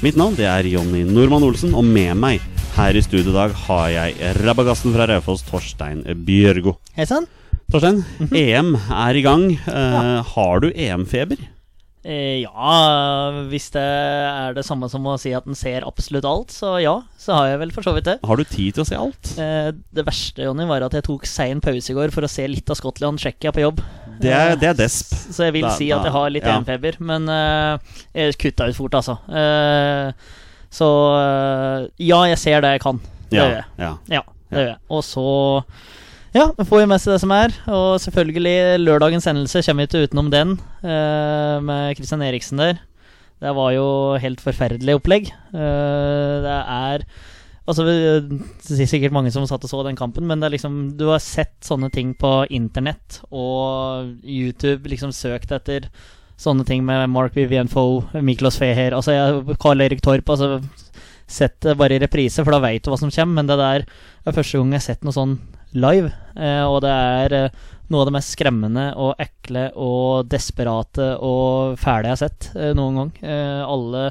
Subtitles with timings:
[0.00, 2.40] Mitt navn det er Jonny Normann Olsen, og med meg
[2.76, 6.78] her i studio i dag har jeg rabagassen fra Raufoss, Torstein Bjørgo.
[6.96, 7.26] Hei sann.
[7.70, 8.00] Torstein,
[8.32, 9.44] EM er i gang.
[9.68, 11.42] Eh, Har du EM-feber?
[12.00, 12.78] Eh, ja,
[13.50, 16.96] hvis det er det samme som å si at den ser absolutt alt, så ja,
[17.20, 18.16] så har jeg vel for så vidt det.
[18.24, 19.34] Har du tid til å se alt?
[19.36, 19.68] Eh,
[20.00, 22.72] det verste, Jonny, var at jeg tok sein pause i går for å se litt
[22.72, 23.84] av Skottland-Tsjekkia på jobb.
[24.20, 25.14] Det er, det er desp.
[25.32, 26.56] Så jeg vil Da- si at jeg har litt ja.
[26.58, 27.78] EM-feber, men uh,
[28.14, 29.16] jeg kutta ut fort, altså.
[29.28, 30.12] Uh,
[30.70, 33.00] så uh, ja, jeg ser det jeg kan.
[33.30, 33.64] Det Ja, gjør jeg.
[33.78, 33.92] ja.
[34.18, 34.78] Ja, det gjør jeg.
[34.90, 35.24] Og så
[36.34, 37.54] ja, vi får vi med seg det som er.
[37.74, 38.54] Og selvfølgelig,
[38.84, 40.52] lørdagens hendelse kommer vi ikke utenom den,
[41.66, 42.78] med Christian Eriksen der.
[43.40, 43.86] Det var jo
[44.20, 45.30] helt forferdelig opplegg.
[45.50, 47.02] Det er
[47.70, 51.22] Altså, Det er sikkert mange som satt og så den kampen, men liksom du har
[51.22, 55.88] sett sånne ting på internett og YouTube, liksom søkt etter
[56.40, 59.12] sånne ting med Mark Vivian Foe, Miklos Feher altså
[59.60, 60.28] Karl Erik Torp.
[60.28, 60.60] altså
[61.30, 63.36] Sett det bare i reprise, for da veit du hva som kommer.
[63.38, 65.36] Men det der er første gang jeg har sett noe sånn
[65.76, 66.10] live.
[66.36, 71.78] Eh, og det er eh, noe av det mest skremmende og ekle og desperate og
[71.80, 73.14] fæle jeg har sett eh, noen gang.
[73.66, 74.10] Alle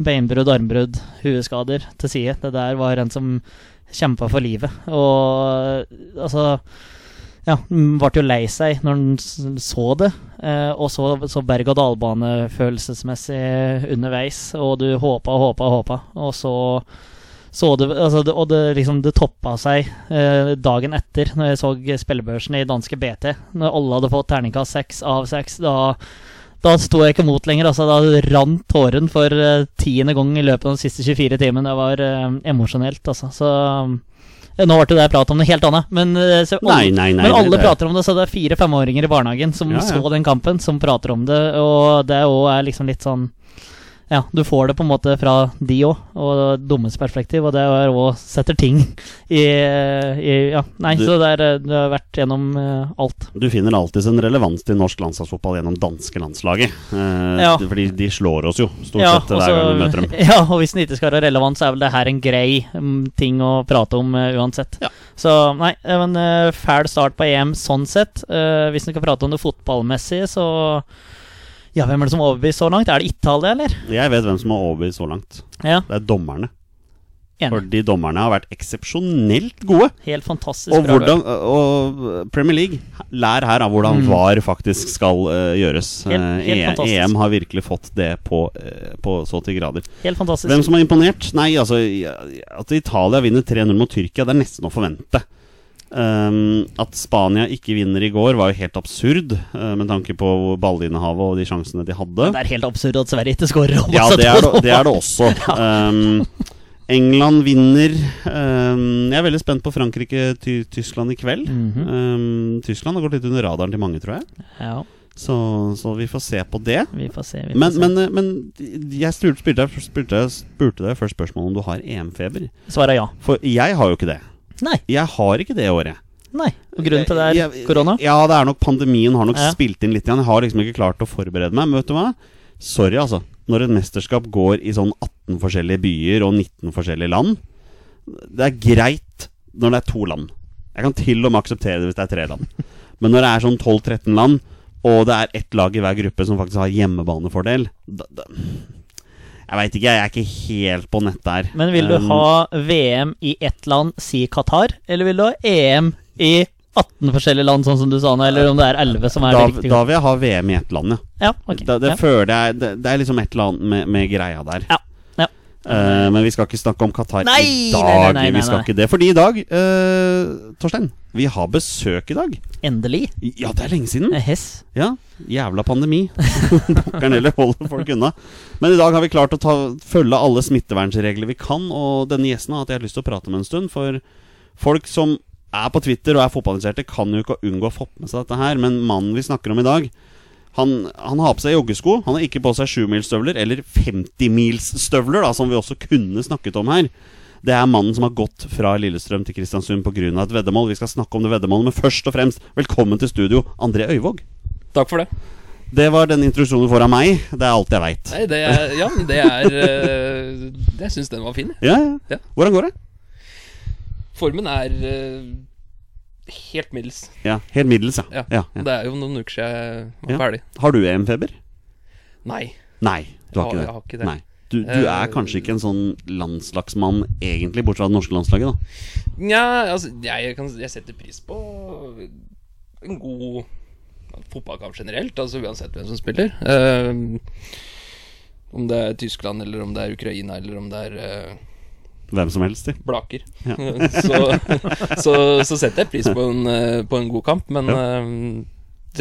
[0.00, 2.38] beinbrudd, armbrudd, hueskader til side.
[2.42, 3.36] Det der var en som
[3.90, 4.72] kjempa for livet.
[4.86, 5.84] Og
[6.20, 6.58] altså
[7.48, 10.10] ja, ble jo lei seg når han så det.
[10.42, 16.34] Eh, og så, så berg-og-dal-bane følelsesmessig underveis, og du håpa og håpa og håpa, og
[16.36, 16.54] så
[17.50, 21.58] så det, altså, det, og det, liksom, det toppa seg eh, dagen etter, når jeg
[21.58, 21.72] så
[22.04, 23.32] spillebørsen i danske BT.
[23.58, 25.58] Når alle hadde fått terningkast seks av seks.
[25.64, 25.74] Da,
[26.62, 27.72] da sto jeg ikke mot lenger.
[27.72, 31.66] Altså, da rant tåren for eh, tiende gang i løpet av de siste 24 timene.
[31.66, 33.32] Det var eh, emosjonelt, altså.
[33.34, 35.90] Så eh, nå ble det prat om noe helt annet.
[35.90, 37.26] Men, eh, så Nei, nei, nei.
[37.26, 39.88] men alle prater om det, så det er fire-femåringer i barnehagen som Ja, ja.
[39.90, 41.42] så den kampen, som prater om det.
[41.58, 43.26] Og det òg er liksom litt sånn
[44.10, 47.62] Ja, du får det på en måte fra de òg, og dummes perspektiv, og det
[47.62, 48.80] er òg setter ting
[49.30, 53.28] i, i Ja, nei, Du- så det, er, det har vært gjennom uh, alt.
[53.38, 56.74] Du finner alltid en relevans til norsk landslagsfotball gjennom danske landslaget.
[56.90, 57.52] Uh, Ja.
[57.60, 60.16] Fordi de slår oss jo stort Ja, sett hver gang vi møter dem.
[60.28, 62.48] ja, og hvis den ikke skal være relevant, så er vel det her en grei
[62.74, 64.80] mm, ting å prate om uh, uansett.
[64.82, 64.90] Ja.
[65.20, 68.22] Så nei, men eh, fæl start på EM sånn sett.
[68.24, 70.44] Eh, hvis en skal prate om det fotballmessige, så
[71.76, 72.88] Ja, hvem er det som har overbevist så langt?
[72.90, 73.74] Er det Italia, eller?
[73.94, 75.42] Jeg vet hvem som har overbevist så langt.
[75.62, 76.48] Ja, Det er dommerne.
[77.40, 77.52] enig.
[77.54, 79.86] Fordi dommerne har vært eksepsjonelt gode.
[80.04, 82.80] Helt fantastisk Og, hvordan, og Premier League,
[83.12, 84.08] lær her av hvordan Mm.
[84.10, 86.04] VAR faktisk skal uh, gjøres.
[86.04, 89.82] Helt- Eh, helt E- EM har virkelig fått det på, uh, på så til grader.
[90.02, 90.50] Helt fantastisk.
[90.52, 91.32] Hvem som har imponert?
[91.32, 91.78] Nei, altså
[92.58, 95.22] At Italia vinner 3-0 mot Tyrkia, det er nesten å forvente.
[95.90, 100.28] Um, at Spania ikke vinner i går, var jo helt absurd, uh, med tanke på
[100.62, 102.28] ballinnehavet og de sjansene de hadde.
[102.30, 103.80] Det er helt absurd at Sverige ikke skårer.
[103.90, 105.32] Ja, det er det, det, er det også.
[105.50, 106.26] Um,
[106.90, 107.92] England vinner.
[108.26, 111.44] Um, jeg er veldig spent på Frankrike-Tyskland i kveld.
[111.50, 111.84] Mhm.
[111.90, 114.46] um, Tyskland har gått litt under radaren til mange, tror jeg.
[114.60, 114.80] Ja,
[115.20, 115.34] Så,
[115.76, 116.84] så vi får se på det.
[116.94, 117.42] vi får se.
[117.48, 117.78] Vi får Men, se.
[117.82, 118.52] men, eh, men
[118.94, 122.46] jeg spurte, spurte, spurte, spurte deg først spørsmål om du har EM-feber.
[122.70, 123.08] Svaret er ja.
[123.20, 124.20] For jeg har jo ikke det.
[124.62, 124.76] Nei.
[124.88, 125.96] Jeg har ikke det i året.
[126.32, 126.50] nei.
[126.78, 127.96] Og grunnen til det er Jeg- korona?
[128.00, 129.50] Ja, det er nok pandemien har nok Ja.
[129.52, 130.06] spilt inn litt.
[130.06, 131.66] Jeg har liksom ikke klart å forberede meg.
[131.68, 132.14] Men vet du hva?
[132.58, 133.22] Sorry, altså.
[133.48, 137.36] Når et mesterskap går i sånn 18 forskjellige byer og 19 forskjellige land
[138.06, 140.30] Det er greit når det er to land.
[140.74, 142.46] Jeg kan til og med akseptere det hvis det er tre land.
[143.00, 144.40] Men når det er sånn 12-13 land,
[144.84, 148.22] og det er ett lag i hver gruppe som faktisk har hjemmebanefordel da, da,
[149.50, 151.48] Jeg veit ikke, jeg er ikke helt på nett der.
[151.58, 155.32] Men vil du Um, ha VM i ett land, si Qatar, eller vil du ha
[155.42, 155.90] EM
[156.22, 156.46] i
[156.78, 159.34] 18 forskjellige land, sånn som du sa nå, eller om det er 11 som er
[159.34, 159.72] da, det riktige?
[159.72, 161.00] da vil jeg ha VM i ett land, ja.
[161.20, 161.96] Ja, okay, Da, det ja.
[162.30, 164.68] jeg det, det er liksom et eller annet med, med greia der.
[164.70, 164.78] Ja,
[165.60, 167.84] Eh, men vi skal ikke snakke om Qatar Nei, i dag.
[167.84, 172.16] nei, nei, vi skal ikke det Fordi i dag, uh, Torstein, vi har besøk i
[172.16, 172.36] dag.
[172.64, 173.10] Endelig.
[173.36, 174.14] Ja, det er lenge siden.
[174.14, 174.62] Eh, Hess.
[174.78, 174.94] Ja,
[175.28, 176.04] jævla pandemi.
[176.86, 178.12] Pokkeren heller holder folk unna.
[178.62, 182.30] Men i dag har vi klart å ta, følge alle smittevernregler vi kan, og denne
[182.30, 183.72] gjesten har hatt jeg lyst til å prate med en stund.
[183.74, 183.98] For
[184.60, 185.18] folk som
[185.50, 188.38] er på Twitter og er fotballinteresserte, kan jo ikke unngå å få med seg dette
[188.40, 188.60] her.
[188.62, 189.90] Men mannen vi snakker om i dag,
[190.58, 192.00] han, han har på seg joggesko.
[192.06, 196.70] Han har ikke på seg sjumilsstøvler, eller 50-milsstøvler, da, som vi også kunne snakket om
[196.72, 196.90] her.
[197.46, 200.10] Det er mannen som har gått fra Lillestrøm til Kristiansund pga.
[200.22, 200.68] et veddemål.
[200.68, 204.20] Vi skal snakke om det veddemålet, men først og fremst, velkommen til studio, André Øyvåg.
[204.74, 205.08] Takk for det.
[205.72, 207.20] Det var den introduksjonen du får av meg.
[207.30, 208.10] Det er alt jeg veit.
[208.10, 210.48] Ja, det er eh,
[210.80, 211.52] Jeg syns den var fin.
[211.62, 211.98] Ja, ja.
[212.10, 212.18] Ja.
[212.34, 212.72] Hvordan går det?
[214.18, 215.22] Formen er eh,
[216.34, 217.02] helt middels.
[217.26, 218.24] Ja, Helt middels, ja.
[218.32, 218.42] Ja.
[218.54, 220.40] Det er jo noen uker siden jeg var ferdig.
[220.62, 221.32] Har du EM-feber?
[222.30, 222.42] Nei.
[222.84, 223.00] Nei,
[223.32, 223.64] du har ikke det.
[223.66, 224.08] jeg har ikke det.
[224.10, 224.18] Nei.
[224.50, 228.50] Du, du er Eh, kanskje ikke en sånn landslagsmann egentlig, bortsett fra det norske landslaget,
[228.50, 229.12] da.
[229.22, 231.36] Nja, altså jeg, kan, jeg setter pris på
[232.82, 233.44] en god
[234.32, 236.34] fotballkamp generelt, altså uansett hvem som spiller.
[236.42, 236.90] Uh,
[238.50, 241.36] om det er Tyskland, eller om det er Ukraina, eller om det er eh,
[242.10, 242.74] Hvem som helst, de.
[242.86, 243.24] Blaker.
[243.46, 243.56] Ja.
[244.06, 244.20] så,
[244.98, 245.14] så,
[245.46, 247.84] så setter jeg pris på en, eh, på en god kamp, men ja.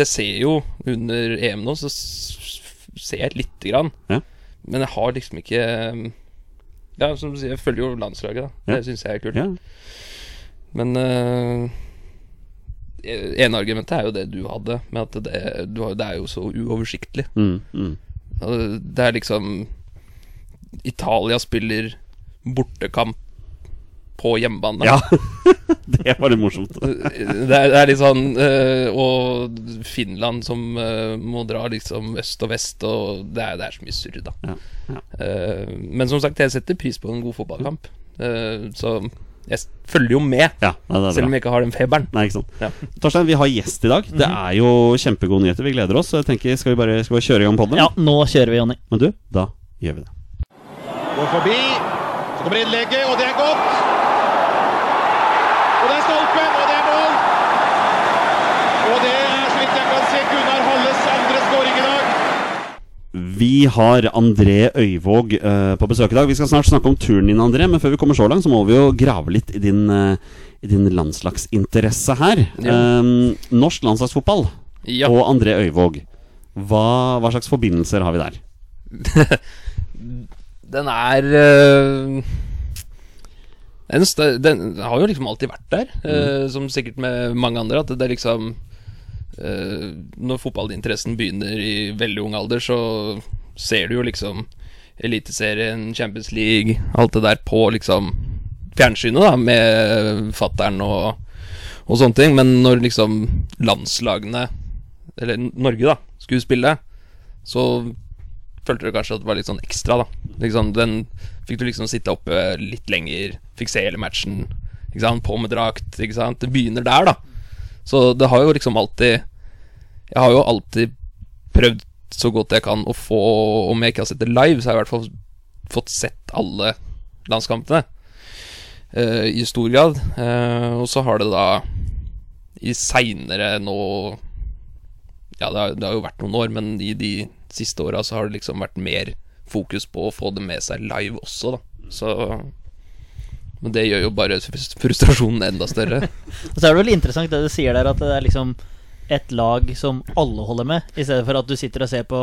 [0.01, 3.91] jeg ser jo under EM nå, så ser jeg lite grann.
[4.11, 4.21] Ja.
[4.69, 6.01] Men jeg har liksom ikke eh,
[6.99, 8.73] Ja, som du sier, jeg følger jo landslaget, da.
[8.73, 9.61] Det syns jeg er kult.
[10.75, 11.69] Men uh,
[13.07, 15.39] ene argumentet er jo det du hadde, med at det,
[15.71, 17.25] du har, det er jo så uoversiktlig.
[17.39, 17.95] Mm, mm.
[18.83, 19.67] Det er liksom
[20.83, 21.95] Italia spiller
[22.43, 23.17] bortekamp
[24.19, 24.85] på hjemmebane.
[24.85, 24.99] ja.
[25.85, 26.75] det var litt morsomt.
[26.81, 32.43] Det er, det er litt sånn eh, Og Finland som eh, må dra liksom øst
[32.45, 34.35] og vest, og det er, det er så mye surr, da.
[34.43, 34.59] Ja,
[34.89, 35.01] ja.
[35.21, 37.89] Uh, men som sagt, jeg setter pris på en god fotballkamp.
[38.19, 38.99] uh, så
[39.49, 42.05] jeg følger jo med, Ja, nei, er selv om jeg ikke har den feberen.
[42.13, 42.51] Nei, ikke sant.
[42.61, 42.69] Ja.
[43.01, 44.11] Torstein, vi har gjest i dag.
[44.13, 45.65] Det er jo kjempegode nyheter.
[45.65, 46.11] Vi gleder oss.
[46.13, 47.81] Så jeg tenker, Skal vi bare, skal vi kjøre i gang podden?
[47.81, 48.77] Ja, nå kjører vi, Jonny.
[48.93, 49.49] Men du, da
[49.81, 50.13] gjør vi det.
[51.17, 51.57] Går forbi.
[52.39, 53.63] Så kommer innlegget, og det er godt.
[55.79, 57.17] Og det er stolpen, og det er mål.
[58.89, 62.15] Og det er, så vidt jeg kan se, Gunnar Halles andre skåring i dag.
[63.41, 66.31] Vi har André Øyvåg uh, på besøk i dag.
[66.31, 67.67] Vi skal snart snakke om turen din, André.
[67.67, 70.15] Men før vi kommer så langt, så må vi jo grave litt i din, uh,
[70.63, 72.45] i din landslagsinteresse her.
[72.63, 72.79] Ja.
[72.79, 73.13] Eh,
[73.51, 74.47] norsk landslagsfotball
[74.87, 75.11] Ja.
[75.11, 76.05] og André Øyvåg.
[76.55, 76.87] Hva,
[77.19, 78.39] hva slags forbindelser har vi der?
[80.69, 82.23] Den er øh,
[83.89, 86.49] den, den har jo liksom alltid vært der, mm.
[86.53, 87.81] som sikkert med mange andre.
[87.81, 88.55] At det er liksom
[89.41, 89.87] øh,
[90.17, 92.79] Når fotballinteressen begynner i veldig ung alder, så
[93.57, 94.45] ser du jo liksom
[94.99, 98.11] Eliteserien, Champions League, alt det der på liksom
[98.77, 101.15] fjernsynet, da, med fattern og,
[101.87, 102.35] og sånne ting.
[102.35, 103.21] Men når liksom
[103.63, 104.49] landslagene,
[105.19, 106.75] eller Norge, da, skulle spille,
[107.47, 107.63] så
[108.67, 110.33] følte du kanskje at det var litt sånn ekstra, da.
[110.43, 110.95] Liksom, den
[111.47, 114.43] fikk du liksom sitte oppe litt lenger, fikk se hele matchen,
[114.89, 116.39] ikke sant, på med drakt, ikke sant.
[116.41, 117.15] Det begynner der, da.
[117.89, 119.23] Så det har jo liksom alltid
[120.09, 120.91] Jeg har jo alltid
[121.55, 123.19] prøvd så godt jeg kan å få
[123.71, 125.09] Om jeg ikke har sett det live, så har jeg i hvert fall
[125.69, 126.71] fått sett alle
[127.29, 127.83] landskampene.
[128.89, 129.99] Uh, I stor grad.
[130.17, 131.61] Uh, og så har det da
[132.65, 133.75] i seinere nå
[135.39, 137.11] ja, det har, det har jo vært noen år, men i de
[137.55, 139.13] siste åra så har det liksom vært mer
[139.49, 141.61] fokus på å få det med seg live også, da.
[141.89, 142.11] Så
[143.61, 144.37] Men det gjør jo bare
[144.79, 146.03] frustrasjonen enda større.
[146.53, 148.53] Og så er det vel interessant det du sier der, at det er liksom
[149.09, 152.21] et lag som alle holder med, i stedet for at du sitter og ser på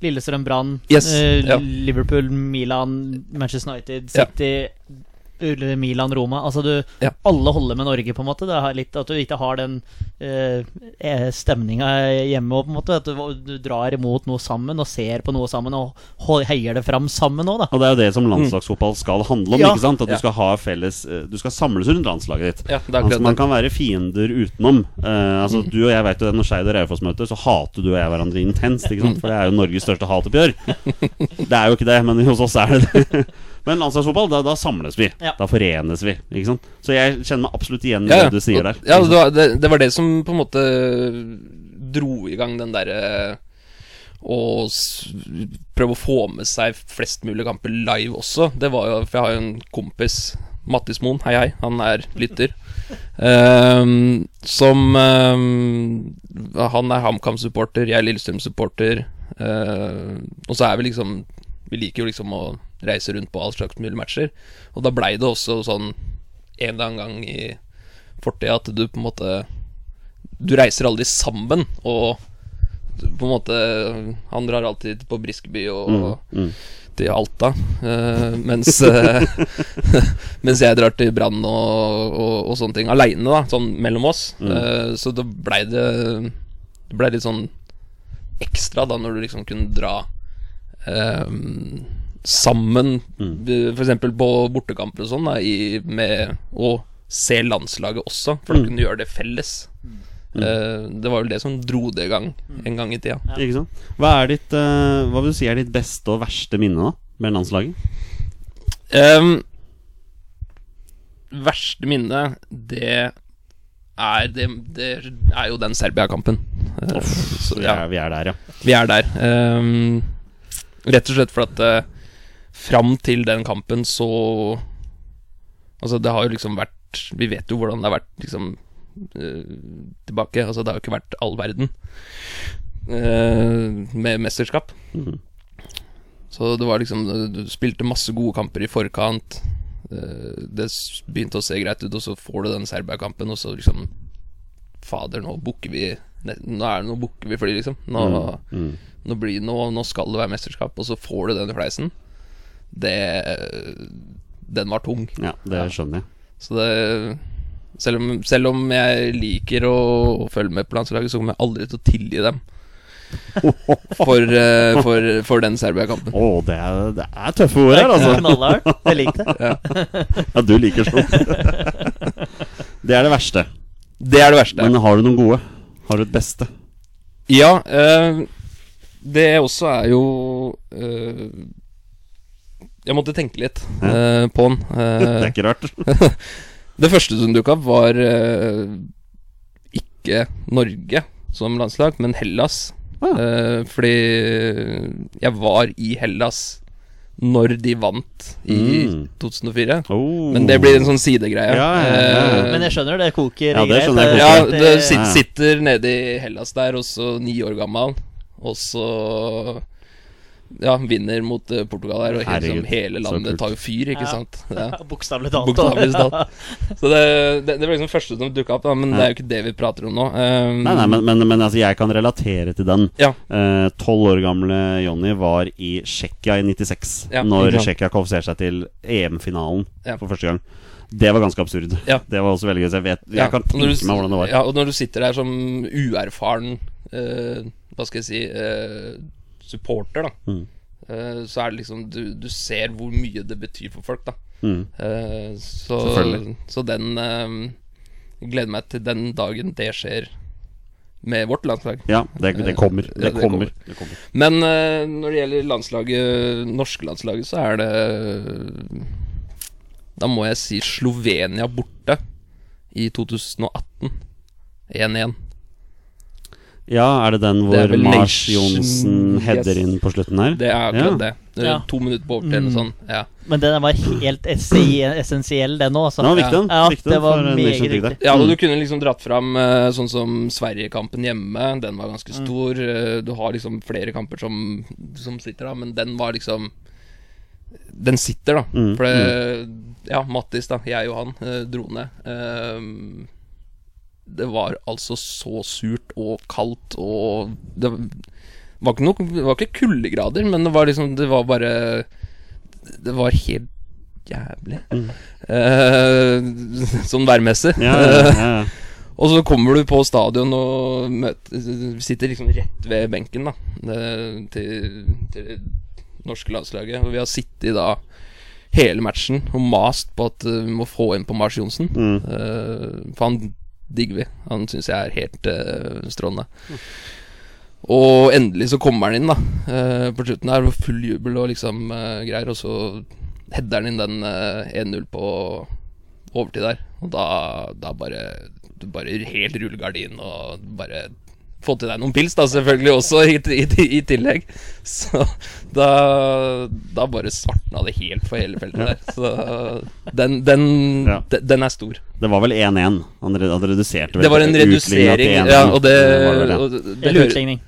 [0.00, 1.58] Lillestrøm Brann, Yes, eh, ja.
[1.60, 2.94] Liverpool, Milan,
[3.34, 5.04] Manchester United, City, Ule-
[5.76, 6.42] Milan, Roma.
[6.46, 7.10] Altså du Ja.
[7.24, 8.46] Alle holder med Norge, på en måte.
[8.48, 9.78] Det er litt at du ikke har den
[10.20, 11.88] eh, stemninga
[12.28, 13.14] hjemme på en måte At du,
[13.46, 15.94] du drar imot noe sammen og ser på noe sammen og
[16.48, 17.68] heier det fram sammen òg, da.
[17.72, 19.60] Og det er jo det som landslagsfotball skal handle om.
[19.62, 19.72] Ja.
[19.74, 20.04] ikke sant?
[20.04, 22.64] At du skal ha felles eh, Du skal samles rundt landslaget ditt.
[22.76, 24.84] Ja, det er Altså, man kan være fiender utenom.
[25.02, 25.66] Eh, altså Mm.
[25.70, 27.98] Du og jeg vet jo det når Skeid og Raufoss møtes, så hater du og
[27.98, 28.86] jeg hverandre intenst.
[28.90, 29.18] ikke sant?
[29.20, 30.54] For det er jo Norges største hatoppgjør.
[31.50, 33.24] Det er jo ikke det, men hos oss er det det.
[33.66, 35.10] Men landslagsfotball, da, da samles vi.
[35.20, 35.34] Ja.
[35.38, 36.16] Da forenes vi.
[36.30, 36.68] ikke sant?
[36.84, 38.30] Så jeg kjenner meg absolutt igjen i Ja, ja.
[38.30, 38.80] det du sier der.
[38.86, 40.64] Ja, det var det, det var det som på en måte
[41.90, 43.38] dro i gang den derre
[44.20, 44.68] å
[45.78, 48.50] prøve å få med seg flest mulig kamper live også.
[48.60, 50.18] Det var jo For jeg har jo en kompis,
[50.70, 52.52] Mattis Moen, hei hei, han er lytter.
[53.16, 56.16] Um, som um,
[56.74, 59.06] Han er HamKam-supporter, jeg er Lillestrøm-supporter.
[59.40, 61.22] Uh, og så er vi liksom
[61.70, 62.42] Vi liker jo liksom å
[62.86, 64.30] reise rundt på all slags mulige matcher.
[64.74, 65.92] Og da blei det også sånn
[66.60, 67.54] en eller annen gang i
[68.24, 69.38] fortida at du på en måte
[70.40, 72.18] Du reiser aldri sammen, og
[73.00, 73.56] på en måte
[74.32, 76.50] Han drar alltid på Briskeby og Mm.
[77.00, 77.48] til Alta,
[77.80, 79.24] uh, mens eh,
[80.44, 84.34] Mens jeg drar til Brann og, og, og sånne ting aleine, da, sånn mellom oss.
[84.40, 85.86] Eh, så da blei det
[86.90, 87.46] Det blei litt sånn
[88.44, 89.94] ekstra da når du liksom kunne dra
[90.86, 91.26] eh,
[92.24, 93.34] sammen, mm.
[93.74, 93.94] f.eks.
[94.20, 95.28] på bortekamper og sånn,
[95.88, 96.78] med å
[97.10, 99.54] se landslaget også, for da kunne du gjøre det felles.
[100.30, 102.28] Eh, det var vel det som dro det i gang
[102.62, 103.18] en gang i tida.
[103.34, 103.86] Ikke sant?
[103.98, 106.92] Hva, er ditt, uh, hva vil du si er ditt beste og verste minne da
[107.20, 107.88] med landslaget?
[108.94, 109.40] Um,
[111.30, 114.86] verste minne, det er Det, det
[115.36, 116.38] er jo den Serbia-kampen.
[116.80, 117.10] Eh,
[117.60, 117.74] ja.
[117.84, 118.54] Vi vi er der, ja.
[118.62, 119.10] vi er der.
[119.20, 120.00] Ehm,
[120.86, 121.82] rett og slett for at uh,
[122.56, 124.08] fram til den kampen så
[125.80, 128.48] Altså, det har jo liksom vært Vi vet jo hvordan det har vært liksom
[129.16, 129.54] eh,
[130.10, 130.42] tilbake.
[130.44, 131.70] Altså, det har jo ikke vært all verden
[132.90, 134.74] eh, med mesterskap.
[134.92, 135.16] Mm.
[136.30, 139.40] Så det var liksom Du spilte masse gode kamper i forkant.
[139.90, 140.68] Eh, det
[141.08, 143.88] begynte å se greit ut, og så får du den Serbia-kampen, og så liksom
[144.84, 145.88] Fader, nå booker vi
[146.24, 147.78] Nå er det Nå booker vi fly, liksom.
[147.88, 148.04] Nå,
[148.52, 148.72] Mm.
[149.08, 151.90] Nå, blir, nå, nå skal det være mesterskap, og så får du den i fleisen.
[152.70, 152.96] Det
[154.50, 155.08] Den var tung.
[155.22, 156.08] Ja, det skjønner jeg.
[156.40, 156.70] Så det
[157.80, 159.76] selv om, selv om jeg liker å,
[160.24, 162.40] å følge med på landslaget, så kommer jeg aldri til å tilgi dem
[163.98, 166.12] for, uh, for, for den Serbia-kampen.
[166.14, 168.12] Å, det, er, det er tøffe ord her, altså.
[168.20, 168.68] Knallhardt.
[168.86, 169.54] Jeg liker det.
[170.34, 171.16] Ja, du liker sånt.
[172.90, 173.42] Det er det verste.
[174.00, 174.64] Det er det verste.
[174.64, 175.36] Men har du noen gode?
[175.90, 176.46] Har du et beste?
[177.30, 178.22] Ja, eh,
[179.02, 180.00] det også er jo
[180.72, 181.28] eh,
[182.86, 184.58] Jeg måtte tenke litt eh, på den.
[184.70, 185.66] Det er Eh, ikke rart.
[186.80, 187.94] det første som dukka opp, var
[189.76, 192.72] ikke Norge som landslag, men Hellas.
[193.00, 193.12] Ah.
[193.16, 193.94] Eh, fordi
[195.22, 196.40] jeg var i Hellas
[197.20, 198.56] når de vant i
[198.88, 199.08] Mm.
[199.20, 199.82] 2004.
[199.92, 200.30] Oh.
[200.32, 201.52] Men det blir en sånn sidegreie.
[201.52, 202.22] Ja, ja, ja, ja.
[202.40, 204.50] Eh, Men jeg skjønner det koker Ja, det skjønner jeg ja, koker.
[204.56, 205.12] det Det- sit, Ja, ja.
[205.12, 207.94] sitter nede i Hellas der, og så ni år gammel,
[208.40, 209.60] og så
[210.60, 214.02] ja, vinner mot eh, Portugal her, og Herregud, liksom, hele landet tar jo fyr, ikke
[214.02, 214.14] Ja.
[214.16, 214.38] sant?
[214.50, 214.64] Ja.
[214.90, 215.46] Bokstavelig talt.
[215.52, 216.32] Bokstavlig talt.
[216.80, 217.02] Så det,
[217.46, 219.42] det, det var liksom første som dukka opp, da, men det er jo ikke det
[219.46, 220.08] vi prater om nå.
[220.10, 222.88] Um, Nei, nei, men, men, men altså, jeg kan relatere til den.
[222.98, 223.12] Ja.
[223.30, 227.60] Eh, Tolv år gamle Jonny var i Tsjekkia i 96, Ja, når.
[227.60, 230.00] Tsjekkia kvalifiserte seg til EM-finalen Ja.
[230.02, 230.42] for første gang.
[230.90, 231.76] Det var ganske absurd.
[231.86, 232.00] Ja.
[232.10, 232.70] Det var også veldig gøy.
[232.72, 234.32] Så jeg, vet, jeg Ja, kan tenke du- meg hvordan det var.
[234.34, 235.30] Ja, og når du sitter der som
[235.70, 236.56] uerfaren
[236.90, 238.96] Hva skal jeg si eh,
[239.46, 240.46] supporter, da, Mm.
[240.88, 244.14] eh, så er det liksom du, du ser hvor mye det betyr for folk, da.
[244.42, 244.62] Mm.
[244.78, 245.78] Eh, så,
[246.48, 247.34] så den eh,
[248.20, 250.08] gleder meg til den dagen det skjer
[251.02, 251.80] med vårt landslag.
[251.88, 252.84] Ja, det, det kommer.
[252.84, 253.46] Ja, Det det kommer.
[253.48, 253.52] kommer.
[253.66, 253.96] Det kommer.
[254.12, 257.68] Men uh, når det gjelder landslaget, norske landslaget, så er det
[260.00, 261.96] Da må jeg si Slovenia borte
[262.76, 263.90] i 2018.
[264.76, 265.14] 1-1.
[266.70, 269.62] Ja, er det den hvor det Mars Johnsen header Yes.
[269.64, 270.36] inn på slutten her?
[270.38, 270.96] Det er akkurat Ja.
[271.00, 271.14] det.
[271.34, 271.58] det er Ja.
[271.66, 272.54] To minutter på overtid eller Mm.
[272.54, 272.72] sånn.
[272.88, 273.04] Ja.
[273.26, 275.94] Men den var helt essensiell, den òg.
[275.96, 276.48] Den var viktig, den.
[276.48, 277.96] Ja, viktig det var for meget viktig.
[278.02, 278.28] ja, og Mm.
[278.28, 281.60] du kunne liksom dratt fram eh, sånn som Sverigekampen hjemme.
[281.60, 282.50] Den var ganske stor.
[282.58, 286.50] Eh, Du har liksom flere kamper som, som sitter da, men den var liksom
[287.82, 288.44] Den sitter, da.
[288.54, 289.48] Mm, For det
[289.88, 290.58] Ja, Mattis, da.
[290.64, 291.88] Jeg og han eh, dro ned.
[292.06, 293.08] Ehm,
[294.16, 299.60] det var altså så surt og kaldt og Det var ikke noe Det var ikke
[299.62, 301.52] kuldegrader, men det var liksom Det var bare
[302.80, 303.50] Det var helt
[304.10, 304.58] jævlig.
[305.30, 306.16] Eh,
[306.88, 307.52] sånn værmessig.
[307.62, 308.30] Ja, ja, ja.
[309.00, 311.44] Og så kommer du på stadion og møter,
[311.80, 313.32] sitter liksom rett ved benken da
[314.34, 314.82] til,
[315.14, 315.30] til
[316.04, 316.82] norske landslaget.
[316.82, 317.76] Og vi har sittet da
[318.56, 321.70] hele matchen og mast på at vi må få inn på Mars Johnsen.
[321.70, 321.96] Mm.
[322.02, 323.20] Eh, for han
[323.70, 324.08] digger vi.
[324.30, 326.26] Han syns jeg er helt uh, strålende.
[327.70, 329.16] Og endelig så kommer han inn, da.
[329.46, 332.30] Uh, på slutten her, full jubel og liksom uh, greier.
[332.32, 332.54] Og så
[333.34, 335.06] header han inn den uh, 1-0 på
[336.14, 336.62] overtid der.
[336.80, 337.06] Og da,
[337.54, 338.02] da bare
[338.60, 340.90] Du bare helt rullegardin og bare
[341.44, 344.26] få til deg noen pils, da, selvfølgelig også, i, i, i tillegg.
[344.66, 345.04] Så
[345.56, 345.68] da,
[346.76, 348.80] da bare svartna det helt for hele feltet der.
[348.92, 349.12] Så
[349.96, 350.44] den, den,
[350.88, 350.98] Ja.
[351.10, 351.80] de- den er stor.
[352.00, 352.82] Det var vel 1-1.
[353.00, 355.32] Han, reduserte vel Det var en til redusering, 1-1.
[355.32, 357.40] ja, og det, det, det Eller utligning.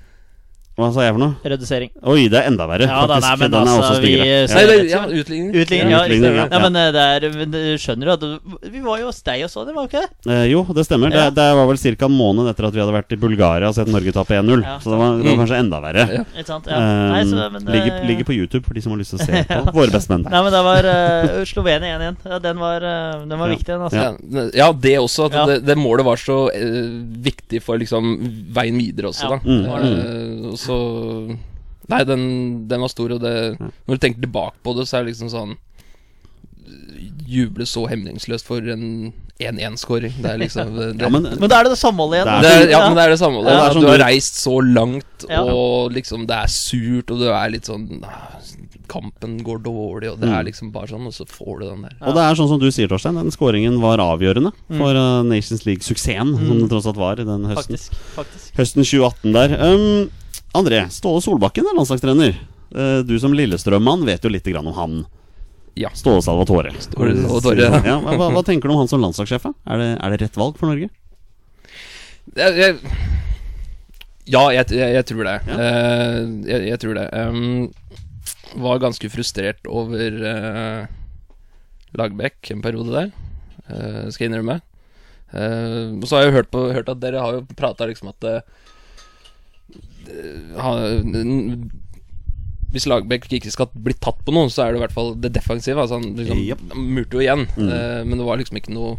[0.72, 1.34] Hva sa jeg for noe?
[1.44, 1.90] Redusering.
[2.08, 2.86] Oi, det er enda verre.
[2.88, 3.26] Ja da, faktisk.
[3.28, 4.36] nei, men den er altså, også styggere.
[4.48, 5.48] Nei, ja, utligning.
[5.52, 6.04] Utligning, Ja, ja.
[6.06, 6.60] utligning, ja, ja.
[6.64, 9.50] men eh, det er men Du skjønner du at Vi var jo hos deg og
[9.52, 10.32] så det, var ikke det?
[10.32, 11.12] Eh, jo, det stemmer.
[11.12, 11.26] Ja.
[11.28, 12.06] Det, det var vel ca.
[12.08, 14.64] en måned etter at vi hadde vært i Bulgaria og sett Norge tape 1-0.
[14.64, 14.78] Ja.
[14.80, 15.42] Så det var, det var Mm.
[15.42, 16.06] kanskje enda verre.
[16.08, 16.24] Ja.
[16.40, 16.66] Ikke sant?
[16.72, 16.80] Ja.
[16.80, 19.20] Nei, Eh, så, men, det- ligger, ligger på YouTube for de som har lyst til
[19.20, 20.24] å se på våre bestemenn.
[20.24, 22.16] Nei, men det var uh, Slovenia 1-1.
[22.32, 23.54] Ja, den var, eh, den var Ja.
[23.58, 23.84] viktig, den.
[23.90, 24.00] Altså.
[24.00, 25.28] Ja, ja, det også.
[25.28, 25.44] At Ja.
[25.52, 26.88] det, det målet var så eh,
[27.28, 28.16] viktig for liksom
[28.56, 29.40] veien videre også, Ja, da.
[29.44, 30.56] Mm.
[30.62, 31.38] Eh, så
[31.90, 32.22] Nei, den,
[32.70, 35.28] den var stor, og det Når du tenker tilbake på det, så er det liksom
[35.32, 35.56] sånn
[37.26, 40.12] Juble så hemningsløst for en 1-1-skåring.
[40.22, 42.30] Det er liksom det, Ja, men, Men da er det det samholdet igjen.
[42.44, 43.56] Det er ja, men det er det samholdet.
[43.56, 45.42] Ja, du har reist så langt, Ja.
[45.42, 48.38] og liksom det er surt, og du er litt sånn ah,
[48.92, 50.34] Kampen går dårlig, og det Mm.
[50.38, 51.94] er liksom bare sånn, og så får du den der.
[52.02, 53.16] og det er sånn som du sier, Torstein.
[53.16, 57.46] Den skåringen var avgjørende for uh, Nations League-suksessen som det tross alt var i den
[57.48, 57.78] høsten.
[57.78, 57.94] Faktisk.
[58.18, 58.50] faktisk.
[58.58, 59.54] Høsten 2018 der.
[59.64, 60.10] Um,
[60.52, 62.36] André, Ståle Solbakken er landslagstrener.
[62.72, 65.02] Uh, du som Lillestrøm-mann vet jo litt om han.
[65.74, 65.88] Ja.
[65.96, 66.74] Ståle Salvatore.
[66.80, 69.48] Ståle Salvatore, ja, hva, hva tenker du om han som landslagssjef?
[69.48, 70.90] Er det, er det rett valg for Norge?
[72.36, 72.76] Jeg, jeg,
[74.30, 75.38] ja, jeg, jeg, tror det.
[75.48, 75.56] Ja.
[75.58, 76.18] Eh,
[76.68, 77.06] jeg, tror det.
[77.16, 77.72] Um,
[78.62, 80.84] var ganske frustrert over uh,
[81.96, 83.08] Lagbekk en periode der,
[83.72, 84.60] uh, skal jeg innrømme.
[85.32, 88.42] Uh, så har jeg hørt, på, hørt at dere har jo prata liksom at eh,
[88.42, 88.60] det-
[90.58, 91.70] han,
[92.72, 95.32] Hvis Lagerbäck ikke skal bli tatt på noe, så er det i hvert fall det
[95.36, 95.80] defensive.
[95.82, 96.62] Altså han liksom, yep.
[96.72, 97.68] han murte jo igjen, Mm.
[97.68, 98.96] uh, men det var liksom ikke noe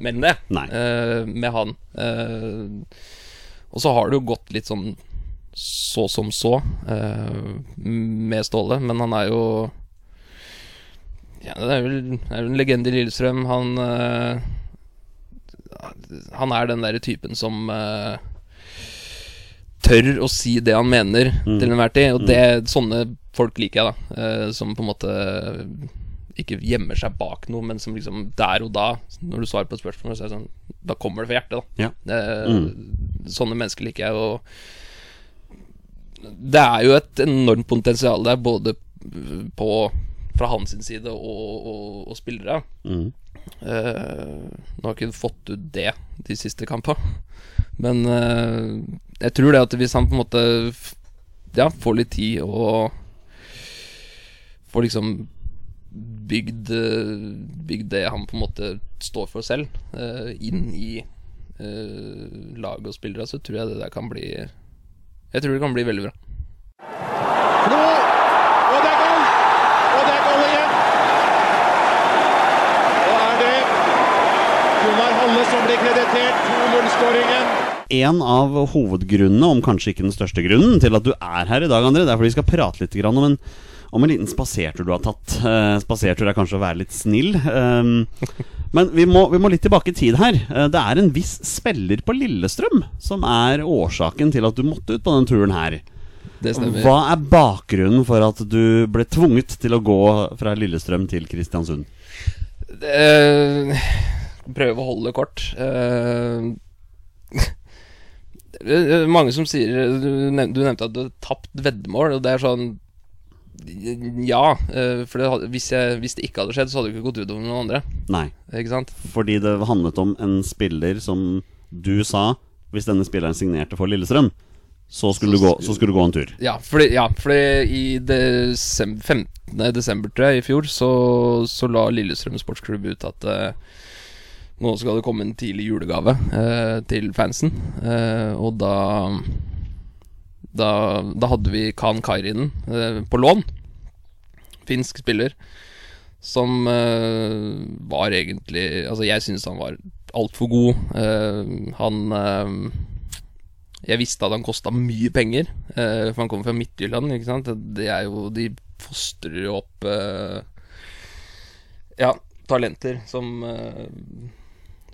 [0.00, 0.36] mer enn det
[0.72, 1.74] eh, med han.
[1.92, 2.80] Uh,
[3.70, 4.94] og så har det jo gått litt sånn
[5.52, 6.54] så som så
[7.76, 9.42] med Ståle, men han er jo
[11.44, 13.44] Ja, det er jo en legende i Lillestrøm.
[13.50, 13.74] Han
[16.38, 17.68] Han er den derre typen som
[19.82, 21.58] tør å si det han mener Mm.
[21.60, 22.12] til enhver tid.
[22.14, 24.22] Og det, sånne folk liker jeg, da.
[24.22, 25.14] eh, som på en måte
[26.40, 29.74] ikke gjemmer seg bak noe, men som liksom der og da, når du svarer på
[29.76, 30.48] et spørsmål, så er det sånn
[30.86, 31.62] Da kommer det fra hjertet, da.
[31.76, 31.90] Ja.
[32.08, 33.26] Eh, Mm.
[33.28, 34.40] Sånne mennesker liker jeg, og
[36.22, 38.74] det er jo et enormt potensial der, både
[39.56, 39.68] på
[40.36, 42.62] fra hans side og, og, og spillere.
[42.84, 43.12] Mm.
[43.60, 44.48] Eh,
[44.80, 45.92] nå har ikke han fått ut det
[46.28, 46.96] de siste kampene,
[47.80, 48.66] men eh,
[49.20, 50.42] jeg tror det at hvis han på en måte
[51.56, 52.94] ja, får litt tid og
[54.70, 55.28] får liksom
[56.30, 57.24] bygd, eh,
[57.68, 61.00] bygd det han på en måte står for selv, uh, inn i
[61.58, 62.26] uh,
[62.60, 64.26] laget og spillere, så tror jeg det der kan bli
[65.32, 66.12] Jeg tror det kan bli veldig bra.
[67.64, 69.22] Klo, og det er goal!
[69.96, 70.70] Og det er goal igjen!
[73.08, 73.54] Og er det
[74.80, 77.50] Gunnar Halle som blir kreditert 2-0-skåringen.
[77.90, 81.70] En av hovedgrunnene, om kanskje ikke den største grunnen, til at du er her i
[81.70, 83.36] dag, André, det er fordi vi skal prate litt om en,
[83.90, 85.40] om en liten spasertur du har tatt.
[85.40, 87.34] Eh, spasertur er kanskje å være litt snill.
[87.34, 88.04] Um,
[88.76, 90.38] men vi må, vi må litt tilbake i tid her.
[90.38, 95.00] Eh, det er en viss spiller på Lillestrøm som er årsaken til at du måtte
[95.00, 95.80] ut på den turen her.
[96.40, 96.84] Det stemmer.
[96.84, 100.00] Hva er bakgrunnen for at du ble tvunget til å gå
[100.40, 101.88] fra Lillestrøm til Kristiansund?
[102.80, 103.74] Eh,
[104.56, 105.46] prøve å holde det kort.
[108.60, 109.70] Uh, mange som sier
[110.02, 112.64] Du nev- du nevnte at du har tapt veddemål, og det er sånn
[114.26, 117.06] Ja, eh, for det, hvis, jeg, hvis det ikke hadde skjedd, så hadde det ikke
[117.06, 117.80] gått utover noen andre.
[118.12, 118.92] Nei, Ikke sant?
[119.14, 122.34] fordi det handlet om en spiller som du sa
[122.74, 124.28] Hvis denne spilleren signerte for Lillestrøm,
[124.90, 126.30] så skulle, du, gå, så skulle du gå en tur.
[126.42, 129.70] Ja, fordi, ja, fordi i desember, 15.
[129.76, 130.90] desember, tror jeg, i fjor, så,
[131.50, 133.52] så la Lillestrøm Sportsklubb ut at eh,
[134.60, 137.52] nå skal det komme en tidlig julegave eh, til fansen.
[137.80, 138.74] Eh, og da,
[140.52, 140.70] da
[141.16, 143.42] Da hadde vi Khan Kairinen eh, på lån.
[144.68, 145.32] Finsk spiller.
[146.20, 149.78] Som eh, var egentlig Altså, jeg syns han var
[150.12, 150.86] altfor god.
[151.00, 152.54] Eh, han eh,
[153.88, 157.14] jeg visste at han kosta mye penger, for han kommer fra Midtjylland.
[157.14, 157.46] Ikke sant?
[157.48, 159.86] Det er jo De fostrer jo opp
[161.96, 162.10] Ja,
[162.44, 163.40] talenter som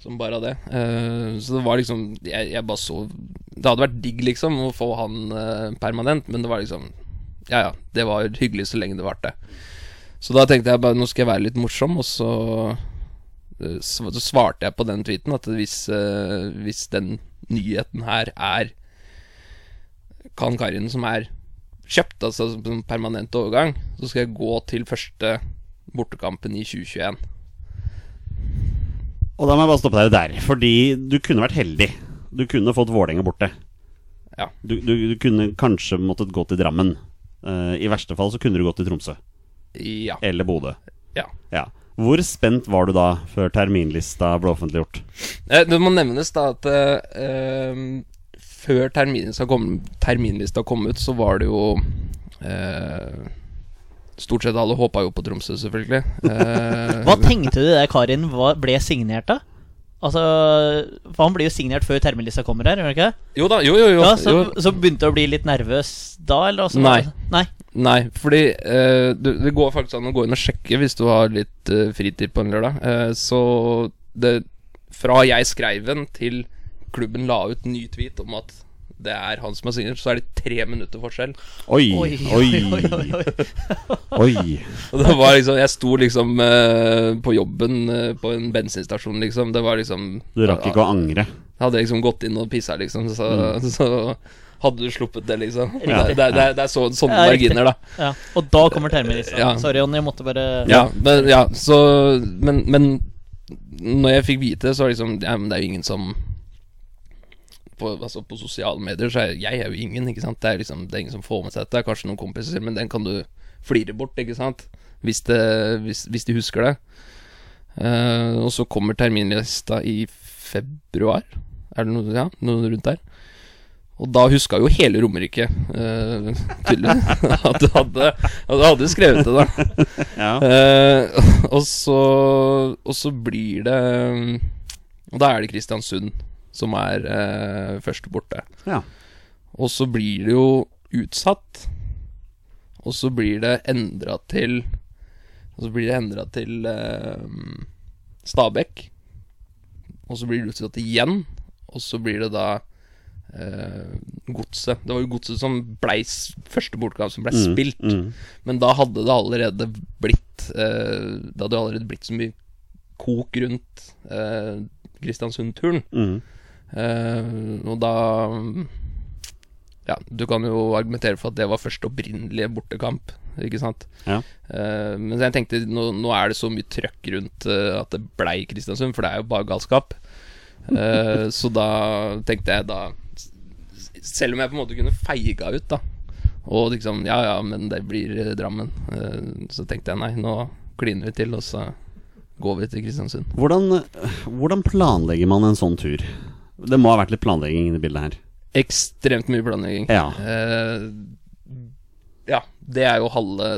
[0.07, 0.55] Som bare det.
[0.71, 4.75] Uh, så det var liksom jeg, jeg bare så Det hadde vært digg, liksom, å
[4.75, 6.93] få han uh, permanent, men det var liksom
[7.51, 9.35] Ja ja, det var hyggelig så lenge det varte.
[10.23, 12.31] Så da tenkte jeg bare nå skal jeg være litt morsom, og så
[13.61, 15.77] eh, så svarte jeg på den tweeten at hvis,
[16.65, 17.19] hvis den
[17.53, 18.73] nyheten her er
[20.41, 21.29] Kan Karin som er
[21.87, 25.37] kjøpt, altså som permanent overgang, så skal jeg gå til første
[25.95, 27.21] bortekampen i 2021.
[29.37, 30.73] Og da må jeg bare stoppe deg der, fordi
[31.13, 31.91] du kunne vært heldig.
[32.37, 33.51] Du kunne fått Vålerenga borte.
[34.37, 34.49] Ja.
[34.65, 36.95] Du, du, du kunne kanskje måttet gå til Drammen.
[37.47, 39.15] Uh, I verste fall så kunne du gått til Tromsø.
[39.77, 40.17] Ja.
[40.25, 40.73] Eller Bodø.
[41.19, 41.27] ja.
[41.53, 41.67] Ja.
[41.97, 44.99] Hvor spent var du da før terminlista ble offentliggjort?
[45.49, 47.79] Eh, Det må nevnes da at eh,
[48.37, 51.63] før terminlista kom, terminlista kom ut, så var det jo
[52.45, 53.31] eh,
[54.21, 56.01] Stort sett alle håpa jo på Tromsø, selvfølgelig.
[56.25, 58.25] Eh, Hva tenkte du der Karin
[58.63, 59.41] ble signert da?
[60.07, 60.23] Altså,
[61.15, 63.41] for Han blir jo signert før termelista kommer her, gjør han ikke det?
[63.41, 64.03] Jo da, jo, jo, jo.
[64.05, 64.43] Ja, så, jo.
[64.61, 66.69] så begynte du å bli litt nervøs da, eller?
[66.69, 67.01] Også, Nei.
[67.33, 67.45] Nei.
[67.77, 71.07] Nei, fordi eh, det, det går faktisk an å gå inn og sjekke hvis du
[71.11, 72.79] har litt eh, fritid på en lørdag.
[72.81, 73.41] Eh, så
[74.17, 74.39] det
[74.97, 76.45] Fra jeg skrev den til
[76.97, 78.53] klubben la ut ny tweet om at
[79.03, 81.35] det er han som har signert, så er det tre minutter forskjell.
[81.69, 82.49] Oi, Oi, oi,
[84.17, 84.33] oi.
[84.93, 89.53] Og det var liksom Jeg sto liksom uh, på jobben uh, på en bensinstasjon, liksom.
[89.53, 91.27] Det var liksom Du rakk ikke å angre.
[91.61, 93.29] Hadde liksom gått inn og pissa, liksom, så,
[93.77, 93.89] så
[94.65, 95.77] hadde du sluppet det, liksom.
[95.83, 96.03] Det, Ja.
[96.09, 97.75] det, det, det er så, sånne Ja, marginer, da.
[98.01, 99.37] Ja, og da kommer terminlista.
[99.41, 99.53] Ja.
[99.61, 101.77] Sorry, Jonny, jeg måtte bare Ja, men, ja så
[102.25, 102.89] Men, men
[103.77, 106.15] når jeg fikk vite, så var det liksom Ja, men det er jo ingen som
[107.79, 110.41] på, altså på sosiale medier så er jeg er jo ingen, ikke sant.
[110.43, 111.85] Det er liksom Det er ingen som får med seg dette.
[111.87, 113.23] Kanskje noen kompiser, men den kan du
[113.67, 114.67] flire bort, ikke sant.
[115.05, 115.41] Hvis, det,
[115.85, 116.75] hvis, hvis de husker det.
[117.77, 121.27] Uh, og så kommer terminlista i februar.
[121.77, 123.03] Er det noe, ja, noe rundt der?
[123.97, 126.29] Og da huska jo hele Romerike uh,
[127.49, 129.47] at du hadde, at du hadde skrevet det, da.
[130.27, 130.33] Ja.
[130.41, 131.97] Uh, og så
[132.77, 133.77] Og så blir det
[135.13, 136.13] Og da er det Kristiansund
[136.57, 138.43] som er eh, først borte.
[138.67, 138.83] ja.
[139.57, 141.63] Og så blir det jo utsatt.
[142.85, 144.59] Og så blir det endra til
[145.57, 147.25] Og så blir det endra til eh,
[148.29, 148.91] Stabekk.
[150.11, 151.23] Og så blir det utsatt igjen.
[151.73, 152.61] Og så blir det da
[153.33, 153.97] eh,
[154.29, 154.85] Godset.
[154.85, 156.03] Det var jo Godset som blei
[156.53, 157.81] første bortekamp som blei Mm, spilt.
[157.83, 158.13] mm.
[158.45, 159.71] Men da hadde det allerede
[160.05, 162.37] blitt eh, Det hadde allerede blitt så mye
[163.01, 164.61] kok rundt eh,
[165.03, 165.83] Kristiansund-turen.
[165.93, 166.21] Mm.
[166.75, 167.29] Eh,
[167.63, 167.93] og da
[169.87, 173.85] Ja, du kan jo argumentere for at det var første opprinnelige bortekamp, ikke sant?
[174.03, 174.19] Ja.
[174.51, 178.01] Uh, men jeg tenkte nå, nå er det så mye trøkk rundt uh, at det
[178.19, 179.95] blei Kristiansund, for det er jo bare galskap.
[180.67, 181.69] Uh, så da
[182.27, 182.89] tenkte jeg da
[184.03, 185.79] Selv om jeg på en måte kunne feiga ut, da,
[186.51, 188.73] og liksom Ja, ja, men det blir Drammen,
[189.55, 190.49] så tenkte jeg nei, nå
[190.81, 191.69] kliner vi til, og så
[192.43, 193.31] går vi til Kristiansund.
[193.39, 193.85] Hvordan,
[194.27, 196.03] hvordan planlegger man en sånn tur?
[196.57, 198.19] Det må ha vært litt planlegging i det bildet her.
[198.57, 199.89] Ekstremt mye planlegging.
[199.93, 200.09] Ja.
[200.17, 200.87] Eh,
[202.31, 203.57] ja, det er jo halve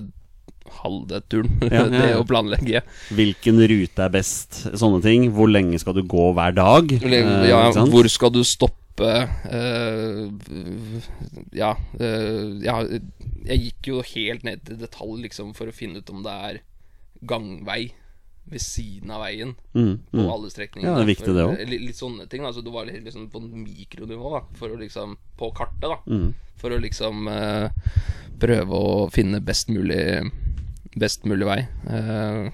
[0.78, 1.54] halve turen.
[1.64, 2.82] Ja, ja, det å planlegge.
[3.14, 4.60] Hvilken rute er best?
[4.78, 5.30] Sånne ting.
[5.36, 6.92] Hvor lenge skal du gå hver dag?
[6.98, 8.76] Eh, ja, hvor skal du stoppe?
[8.98, 10.24] Eh,
[11.54, 11.68] ja,
[12.02, 12.80] eh, ja
[13.46, 16.58] Jeg gikk jo helt ned til detalj liksom for å finne ut om det er
[17.30, 17.92] gangvei
[18.48, 20.28] ved siden av veien mm, på mm.
[20.32, 20.90] alle strekningene.
[20.90, 21.68] Ja, det er viktig, det også.
[21.70, 22.44] Litt, litt sånne ting.
[22.48, 25.98] Altså, du var litt liksom på mikronivå, da, for å liksom På kartet, da.
[26.08, 26.32] Mm.
[26.58, 27.90] For å liksom eh,
[28.42, 30.02] prøve å finne best mulig
[30.98, 31.60] Best mulig vei.
[31.92, 32.48] Eh,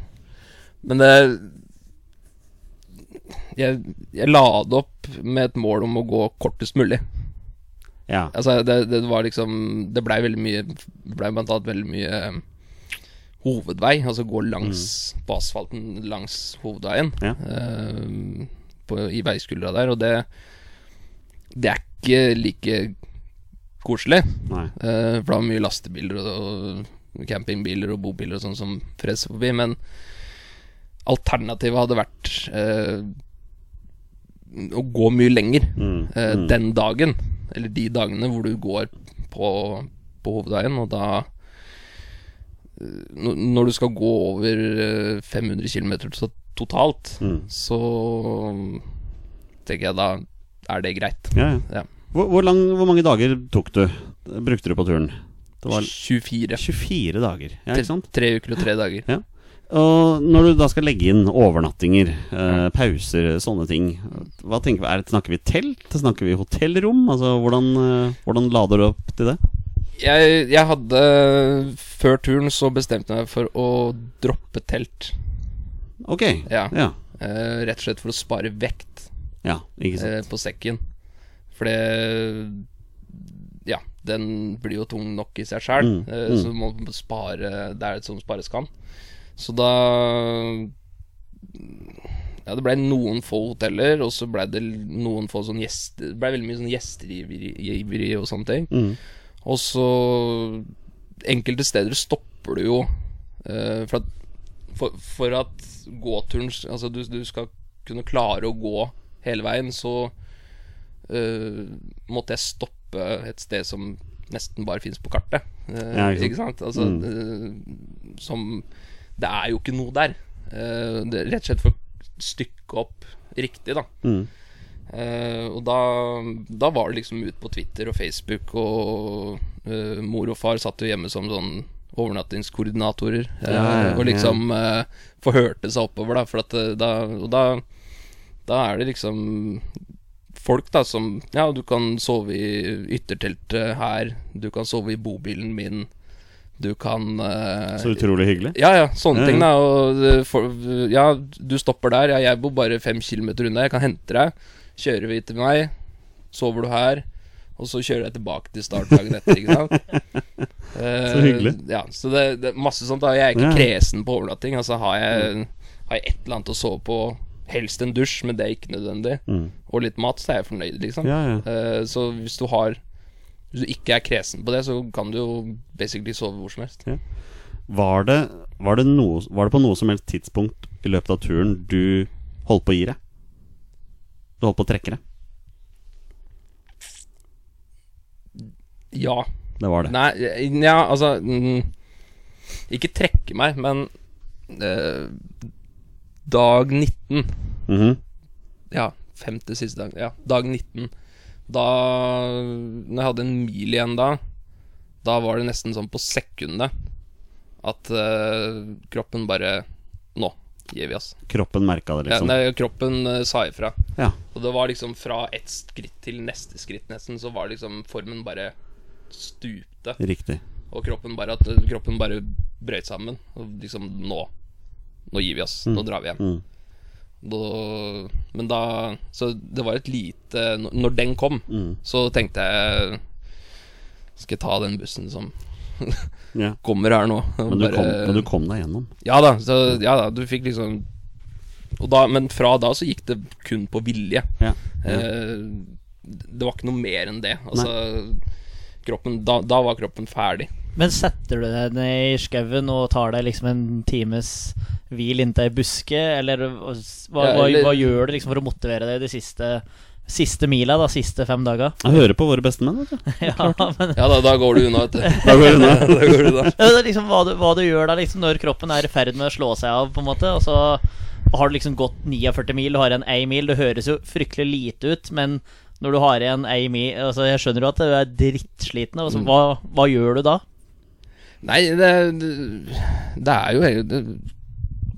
[0.85, 1.13] men det
[3.57, 3.79] jeg,
[4.13, 6.99] jeg la det opp med et mål om å gå kortest mulig.
[8.11, 8.27] Ja.
[8.35, 9.55] Altså, det, det var liksom
[9.97, 12.19] Det blei veldig mye blei blant annet veldig mye
[13.45, 13.99] hovedvei.
[14.03, 17.13] Altså gå langs på asfalten langs hovedveien.
[17.23, 17.35] Ja.
[17.39, 18.47] Uh,
[18.89, 19.95] på, I veiskuldra der.
[19.95, 20.15] Og det
[21.55, 22.95] Det er ikke like
[23.85, 24.25] koselig.
[24.81, 29.31] Eh, for det var mye lastebiler og, og campingbiler og bobiler og sånn som freser
[29.31, 29.53] forbi.
[29.55, 29.77] Men
[31.07, 33.05] alternativet hadde vært uh,
[34.73, 36.47] å gå mye lenger Mm, mm.
[36.49, 37.15] den dagen.
[37.55, 38.89] Eller de dagene hvor du går
[39.31, 39.49] på,
[40.25, 41.23] på hovedveien, og da
[42.81, 44.65] når- du skal gå over
[45.17, 45.93] eh, 500 km
[46.57, 47.43] totalt, Mm.
[47.49, 47.79] så
[49.67, 50.09] tenker jeg da
[50.71, 51.31] er det greit.
[51.37, 51.61] Ja, ja.
[51.81, 51.85] Ja.
[52.15, 53.87] Hvor, hvor, lang, hvor mange dager tok du?
[54.47, 55.11] Brukte du på turen?
[55.65, 56.57] Det var 24.
[56.61, 58.11] 24 dager, ja, ikke sant?
[58.13, 59.23] Tre uker og tre dager.
[59.75, 63.87] Og når du da skal legge inn overnattinger, eh, pauser, sånne ting
[64.45, 65.87] Hva tenker vi, er det, Snakker vi telt?
[65.91, 67.07] Snakker vi hotellrom?
[67.11, 69.39] Altså, hvordan, eh, hvordan lader du opp til det?
[70.03, 71.01] Jeg, jeg hadde
[71.79, 73.67] Før turen så bestemte jeg meg for å
[74.25, 75.13] droppe telt.
[76.11, 76.27] Ok.
[76.51, 76.67] Ja.
[76.75, 79.05] Ja, Uh, rett og slett for å spare vekt
[79.47, 80.27] ja ikke sant.
[80.27, 80.81] uh, på sekken.
[81.55, 81.77] For det
[83.71, 86.41] Ja, den blir jo tung nok i seg sjæl, Mm, eh, mm.
[86.43, 88.67] så må spare Det er et sånt spares kan.
[89.39, 89.71] Så da
[92.45, 96.19] Ja, det ble noen få hoteller, og så ble det noen få sånn gjester Det
[96.21, 98.67] ble veldig mye sånn gjesteiveri og sånne ting.
[98.75, 98.97] Mm.
[99.45, 99.85] Og så
[101.25, 102.79] Enkelte steder stopper du jo
[103.49, 104.09] eh, for, at,
[104.77, 105.65] for, for at
[106.03, 107.47] gåturen Altså, du, du skal
[107.89, 108.89] kunne klare å gå
[109.25, 110.11] hele veien, så
[111.09, 111.65] eh,
[112.13, 113.95] måtte jeg stoppe et sted som
[114.35, 115.45] nesten bare fins på kartet.
[115.69, 116.61] Eh, Ja, ikke sant?
[116.65, 117.49] Altså, eh,
[118.21, 118.63] som
[119.17, 120.17] Det er jo ikke noe der.
[120.51, 123.05] Rett og slett for å stykke opp
[123.39, 123.85] riktig, da.
[124.05, 124.25] Mm.
[124.93, 125.79] Eh, og da,
[126.49, 130.83] da var det liksom ut på Twitter og Facebook, og uh, mor og far satt
[130.85, 133.29] jo hjemme som sånn overnattingskoordinatorer.
[133.43, 134.85] Uh, Ja, ja, og liksom uh,
[135.25, 136.27] forhørte seg oppover, da.
[136.29, 137.45] For at eh, da, og da,
[138.51, 139.19] da er det liksom
[140.45, 142.49] folk da som Ja, du kan sove i
[142.99, 144.15] ytterteltet her.
[144.35, 145.87] Du kan sove i bobilen min.
[146.61, 148.53] Du kan uh, Så utrolig hyggelig.
[148.61, 150.53] ja, ja, sånne Ja, ting da og, eh, for,
[150.93, 154.45] Ja, du stopper der Ja, jeg bor bare fem kilometer unna Jeg kan hente deg
[154.81, 155.69] Kjører vi til meg
[156.35, 157.03] Sover du her
[157.59, 159.77] Og så kjører jeg tilbake til start dagen etter Ikke sant
[160.75, 161.53] Eh, Så hyggelig.
[161.71, 163.55] Ja, så det, det er masse sånt da Jeg er ikke Ja.
[163.55, 165.45] kresen på overnatting Altså har jeg,
[165.91, 166.97] har jeg et eller annet å sove på
[167.53, 169.51] Helst en dusj, men det er ikke nødvendig Mm.
[169.71, 171.37] Og litt mat, så er jeg fornøyd liksom Ja, ja.
[171.45, 172.75] Uh, Så hvis du har
[173.53, 175.29] Hvis du ikke er kresen på det Så kan du jo
[175.79, 176.83] basically sove hvor som helst
[177.69, 178.19] Var det,
[178.59, 182.07] var, det noe, var det på noe som helst tidspunkt i løpet av turen du
[182.51, 182.99] holdt på å gi deg?
[184.45, 185.01] Du holdt på å trekke deg?
[188.93, 189.25] Ja
[189.59, 189.93] Det var det.
[189.95, 190.11] Nei,
[190.61, 191.63] ja, altså mm,
[192.77, 193.87] Ikke trekke meg, men
[194.61, 195.09] eh,
[196.29, 197.25] Dag 19
[197.65, 197.95] Mhm.
[198.77, 200.91] Ja, femte siste dag Ja, dag 19
[201.49, 201.65] Da
[202.37, 204.11] Når jeg hadde en mil igjen da
[205.09, 206.77] Da var det nesten sånn på sekundet
[207.65, 208.61] At eh,
[208.93, 209.63] kroppen bare
[210.21, 210.29] Nå
[210.73, 212.27] gir vi oss Kroppen merka det, ja, liksom.
[212.31, 214.13] nei, Kroppen uh, sa ifra Ja.
[214.35, 218.25] Og det var liksom fra ett skritt til neste skritt nesten Så var liksom formen
[218.25, 218.53] bare
[219.11, 220.41] stupte Riktig.
[220.73, 222.21] og kroppen bare At kroppen bare
[222.65, 224.25] brøt sammen Og liksom nå
[225.13, 226.43] Nå gir vi oss, nå drar vi hjem Mm.
[227.31, 228.61] da, Men da
[229.13, 231.77] Så det var et lite Når den kom Mm.
[231.85, 233.01] Så tenkte jeg
[234.17, 235.33] Skal jeg ta den bussen som
[236.35, 236.49] Ja.
[236.67, 238.87] kommer her nå Men du, bare- kom, men du kom deg gjennom.
[239.07, 240.81] Ja da, så, ja da, du fikk liksom
[241.83, 244.53] og da, Men fra da så gikk det kun på vilje Ja.
[244.87, 245.31] eh,
[246.05, 247.67] Det var ikke noe mer enn det Altså
[248.87, 253.15] kroppen, da, da var kroppen ferdig Men setter du deg ned i skauen og tar
[253.15, 254.31] deg liksom en times
[254.95, 258.47] hvil inntil ei buske, eller hva, hva, Ja, eller- hva gjør du liksom for å
[258.47, 259.49] motivere deg i de siste,
[260.07, 261.73] siste mila, da, siste fem dager?
[261.83, 263.13] Jeg hører på våre bestemenn, vet du.
[263.29, 263.47] ja,
[263.79, 265.71] men Ja da, da går du unna vet du Da går det unna.
[265.89, 268.21] Da går du unna Ja, det er liksom hva du, hva du gjør da liksom
[268.25, 270.29] når kroppen er i ferd med å slå seg av, på en måte.
[270.37, 270.57] Og så
[271.35, 273.49] har du liksom gått 49 mil, du har igjen 1 mil.
[273.49, 275.41] Det høres jo fryktelig lite ut, men
[275.83, 279.01] når du har igjen 1 mil altså Jeg skjønner jo at du er drittsliten.
[279.03, 279.27] Altså, Mm.
[279.29, 279.41] hva,
[279.75, 280.37] hva gjør du da?
[281.45, 281.89] Nei, det,
[283.21, 283.99] det, er jo det,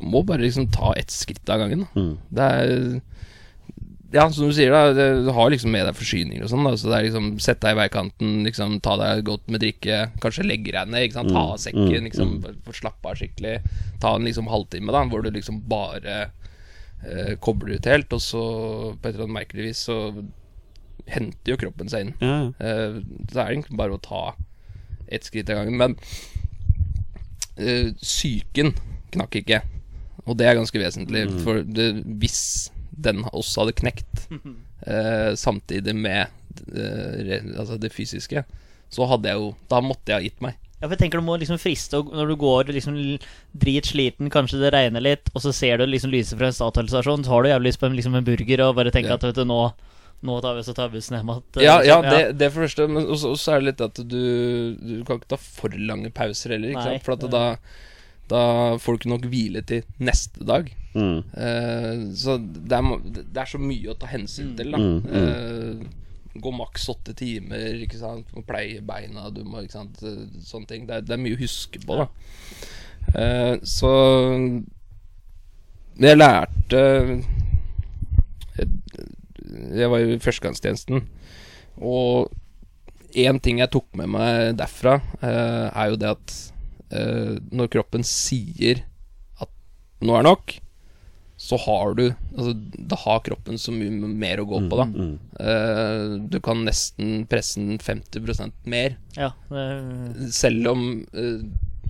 [0.03, 1.89] Må bare liksom ta ett skritt av gangen da.
[1.99, 2.13] Mm.
[2.31, 2.75] Det er
[4.17, 6.89] Ja, som du sier da Du har liksom med deg forsyninger og sånn da Så
[6.91, 10.73] det er liksom Sett deg i veikanten Liksom Ta deg godt med drikke Kanskje legge
[10.75, 12.33] deg ned Ikke sant Ta av sekken mm, Liksom
[12.81, 13.55] slappe av skikkelig
[14.03, 16.17] Ta en liksom halvtime da Hvor du liksom bare
[17.05, 18.43] eh, Kobler ut helt Og så
[18.97, 19.99] På et eller annet merkelig vis Så
[21.07, 22.53] Henter jo kroppen seg inn Ja, ja.
[22.59, 24.25] Eh, Så er det egentlig bare å ta
[25.07, 25.77] ett skritt av gangen.
[25.79, 25.93] Men
[27.63, 28.73] eh, psyken
[29.15, 29.61] knakk ikke.
[30.27, 31.23] Og det er ganske vesentlig.
[31.45, 31.85] For det,
[32.19, 32.41] hvis
[32.97, 34.27] den også hadde knekt
[34.87, 36.27] eh, samtidig med
[36.73, 38.45] eh, altså det fysiske,
[38.93, 40.55] så hadde jeg jo Da måtte jeg ha gitt meg.
[40.77, 42.97] Ja, for jeg tenker Du må liksom friste når du går liksom
[43.57, 47.33] dritsliten, kanskje det regner litt, og så ser du liksom lyset fra en Statoil-stasjon, så
[47.33, 49.19] har du jævlig lyst på en, liksom en burger og bare tenker Ja.
[49.21, 49.61] at vet du, nå,
[50.27, 51.65] nå tar vi oss og tar bussen hjem igjen.
[51.65, 52.13] Ja, ja, liksom.
[52.13, 52.89] det, det for det første.
[52.93, 54.23] Men også, også er det litt at du
[54.77, 56.73] Du kan ikke ta for lange pauser heller.
[56.73, 57.07] Ikke Nei, sant?
[57.09, 57.45] For at da,
[58.31, 58.41] da
[58.83, 60.71] får du ikke nok hvile til neste dag.
[60.97, 61.19] Mm.
[61.37, 62.89] Uh, så det er,
[63.21, 64.81] det er så mye å ta hensyn til, da.
[64.81, 64.99] Mm.
[65.07, 68.27] Eh, gå maks åtte timer, ikke sant.
[68.31, 70.01] Du må pleie beina, du må ikke sant.
[70.05, 70.89] eh, Sånne ting.
[70.89, 72.09] Det er, det er mye å huske på, da.
[73.15, 73.93] Uh, så
[76.03, 76.83] jeg lærte
[78.57, 78.67] jeg,
[79.79, 81.07] jeg var jo i førstegangstjenesten,
[81.79, 82.35] og
[83.17, 86.35] én ting jeg tok med meg derfra, er jo det at
[86.87, 88.85] når kroppen sier
[89.43, 89.51] at
[90.07, 90.53] nå er nok,
[91.37, 94.87] så har du Altså, da har kroppen så mye mer å gå på, da.
[94.89, 95.15] Mm.
[95.41, 101.45] Eh, du kan nesten presse den 50% mer, ja, det, selv om eh,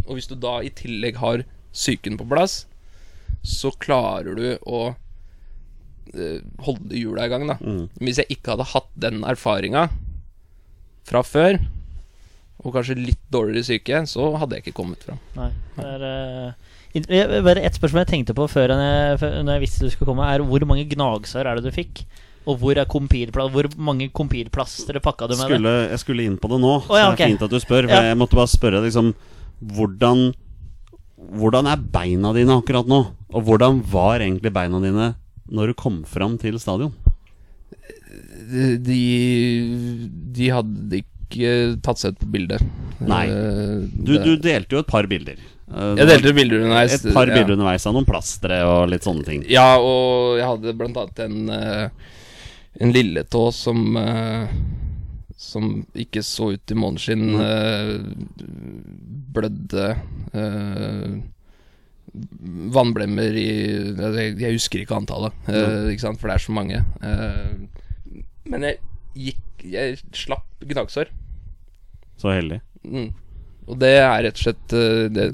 [0.07, 2.65] Og hvis du da i tillegg har psyken på plass,
[3.47, 4.81] så klarer du å
[6.15, 7.59] eh, holde hjula i gang, da.
[7.61, 7.87] Mm.
[8.01, 9.89] Hvis jeg ikke hadde hatt den erfaringa
[11.07, 11.61] fra før,
[12.66, 15.20] og kanskje litt dårligere syke, så hadde jeg ikke kommet fram.
[15.38, 19.61] Nei, det er Uh Bare ett spørsmål jeg tenkte på før jeg, før- når jeg
[19.66, 22.07] visste du skulle komme, er hvor mange gnagsår er det du fikk?
[22.46, 25.57] Og hvor, er hvor mange kompilplastre pakka du med det?
[25.59, 27.31] Skulle, jeg skulle inn på det nå, oh, ja, så det er okay.
[27.35, 27.88] fint at du spør.
[27.88, 28.02] For Ja.
[28.07, 29.14] Jeg måtte bare spørre liksom
[29.61, 30.33] hvordan,
[31.16, 33.02] hvordan er beina dine akkurat nå?
[33.35, 35.14] Og hvordan var egentlig beina dine
[35.50, 36.94] når du kom fram til stadion?
[38.46, 39.02] De,
[40.33, 41.15] de hadde ikke
[41.83, 42.62] tatt seg ut på bildet.
[43.01, 43.27] Nei.
[43.29, 45.37] Eh, Du, du delte jo et par bilder.
[45.67, 46.95] Eh, Jeg delte bilder underveis.
[47.01, 47.35] Et par ja.
[47.35, 49.45] bilder underveis av noen plastre og litt sånne ting.
[49.51, 51.89] Ja, og jeg hadde blant annet en, eh,
[52.81, 54.49] en lilletå som eh,
[55.37, 57.25] Som ikke så ut i måneskinn.
[57.37, 57.41] Mm.
[57.45, 57.91] eh,
[59.37, 59.89] blødde
[60.33, 61.17] eh,
[62.73, 63.49] vannblemmer i
[63.93, 65.91] altså, jeg, jeg husker ikke antallet, mm.
[65.93, 66.79] ikke sant, for det er så mange.
[67.05, 68.79] Eh, men jeg
[69.27, 71.12] gikk Jeg slapp gnagsår.
[72.21, 72.61] Så heldig.
[72.85, 73.11] Mm.
[73.66, 75.31] Og det er rett og slett eh, det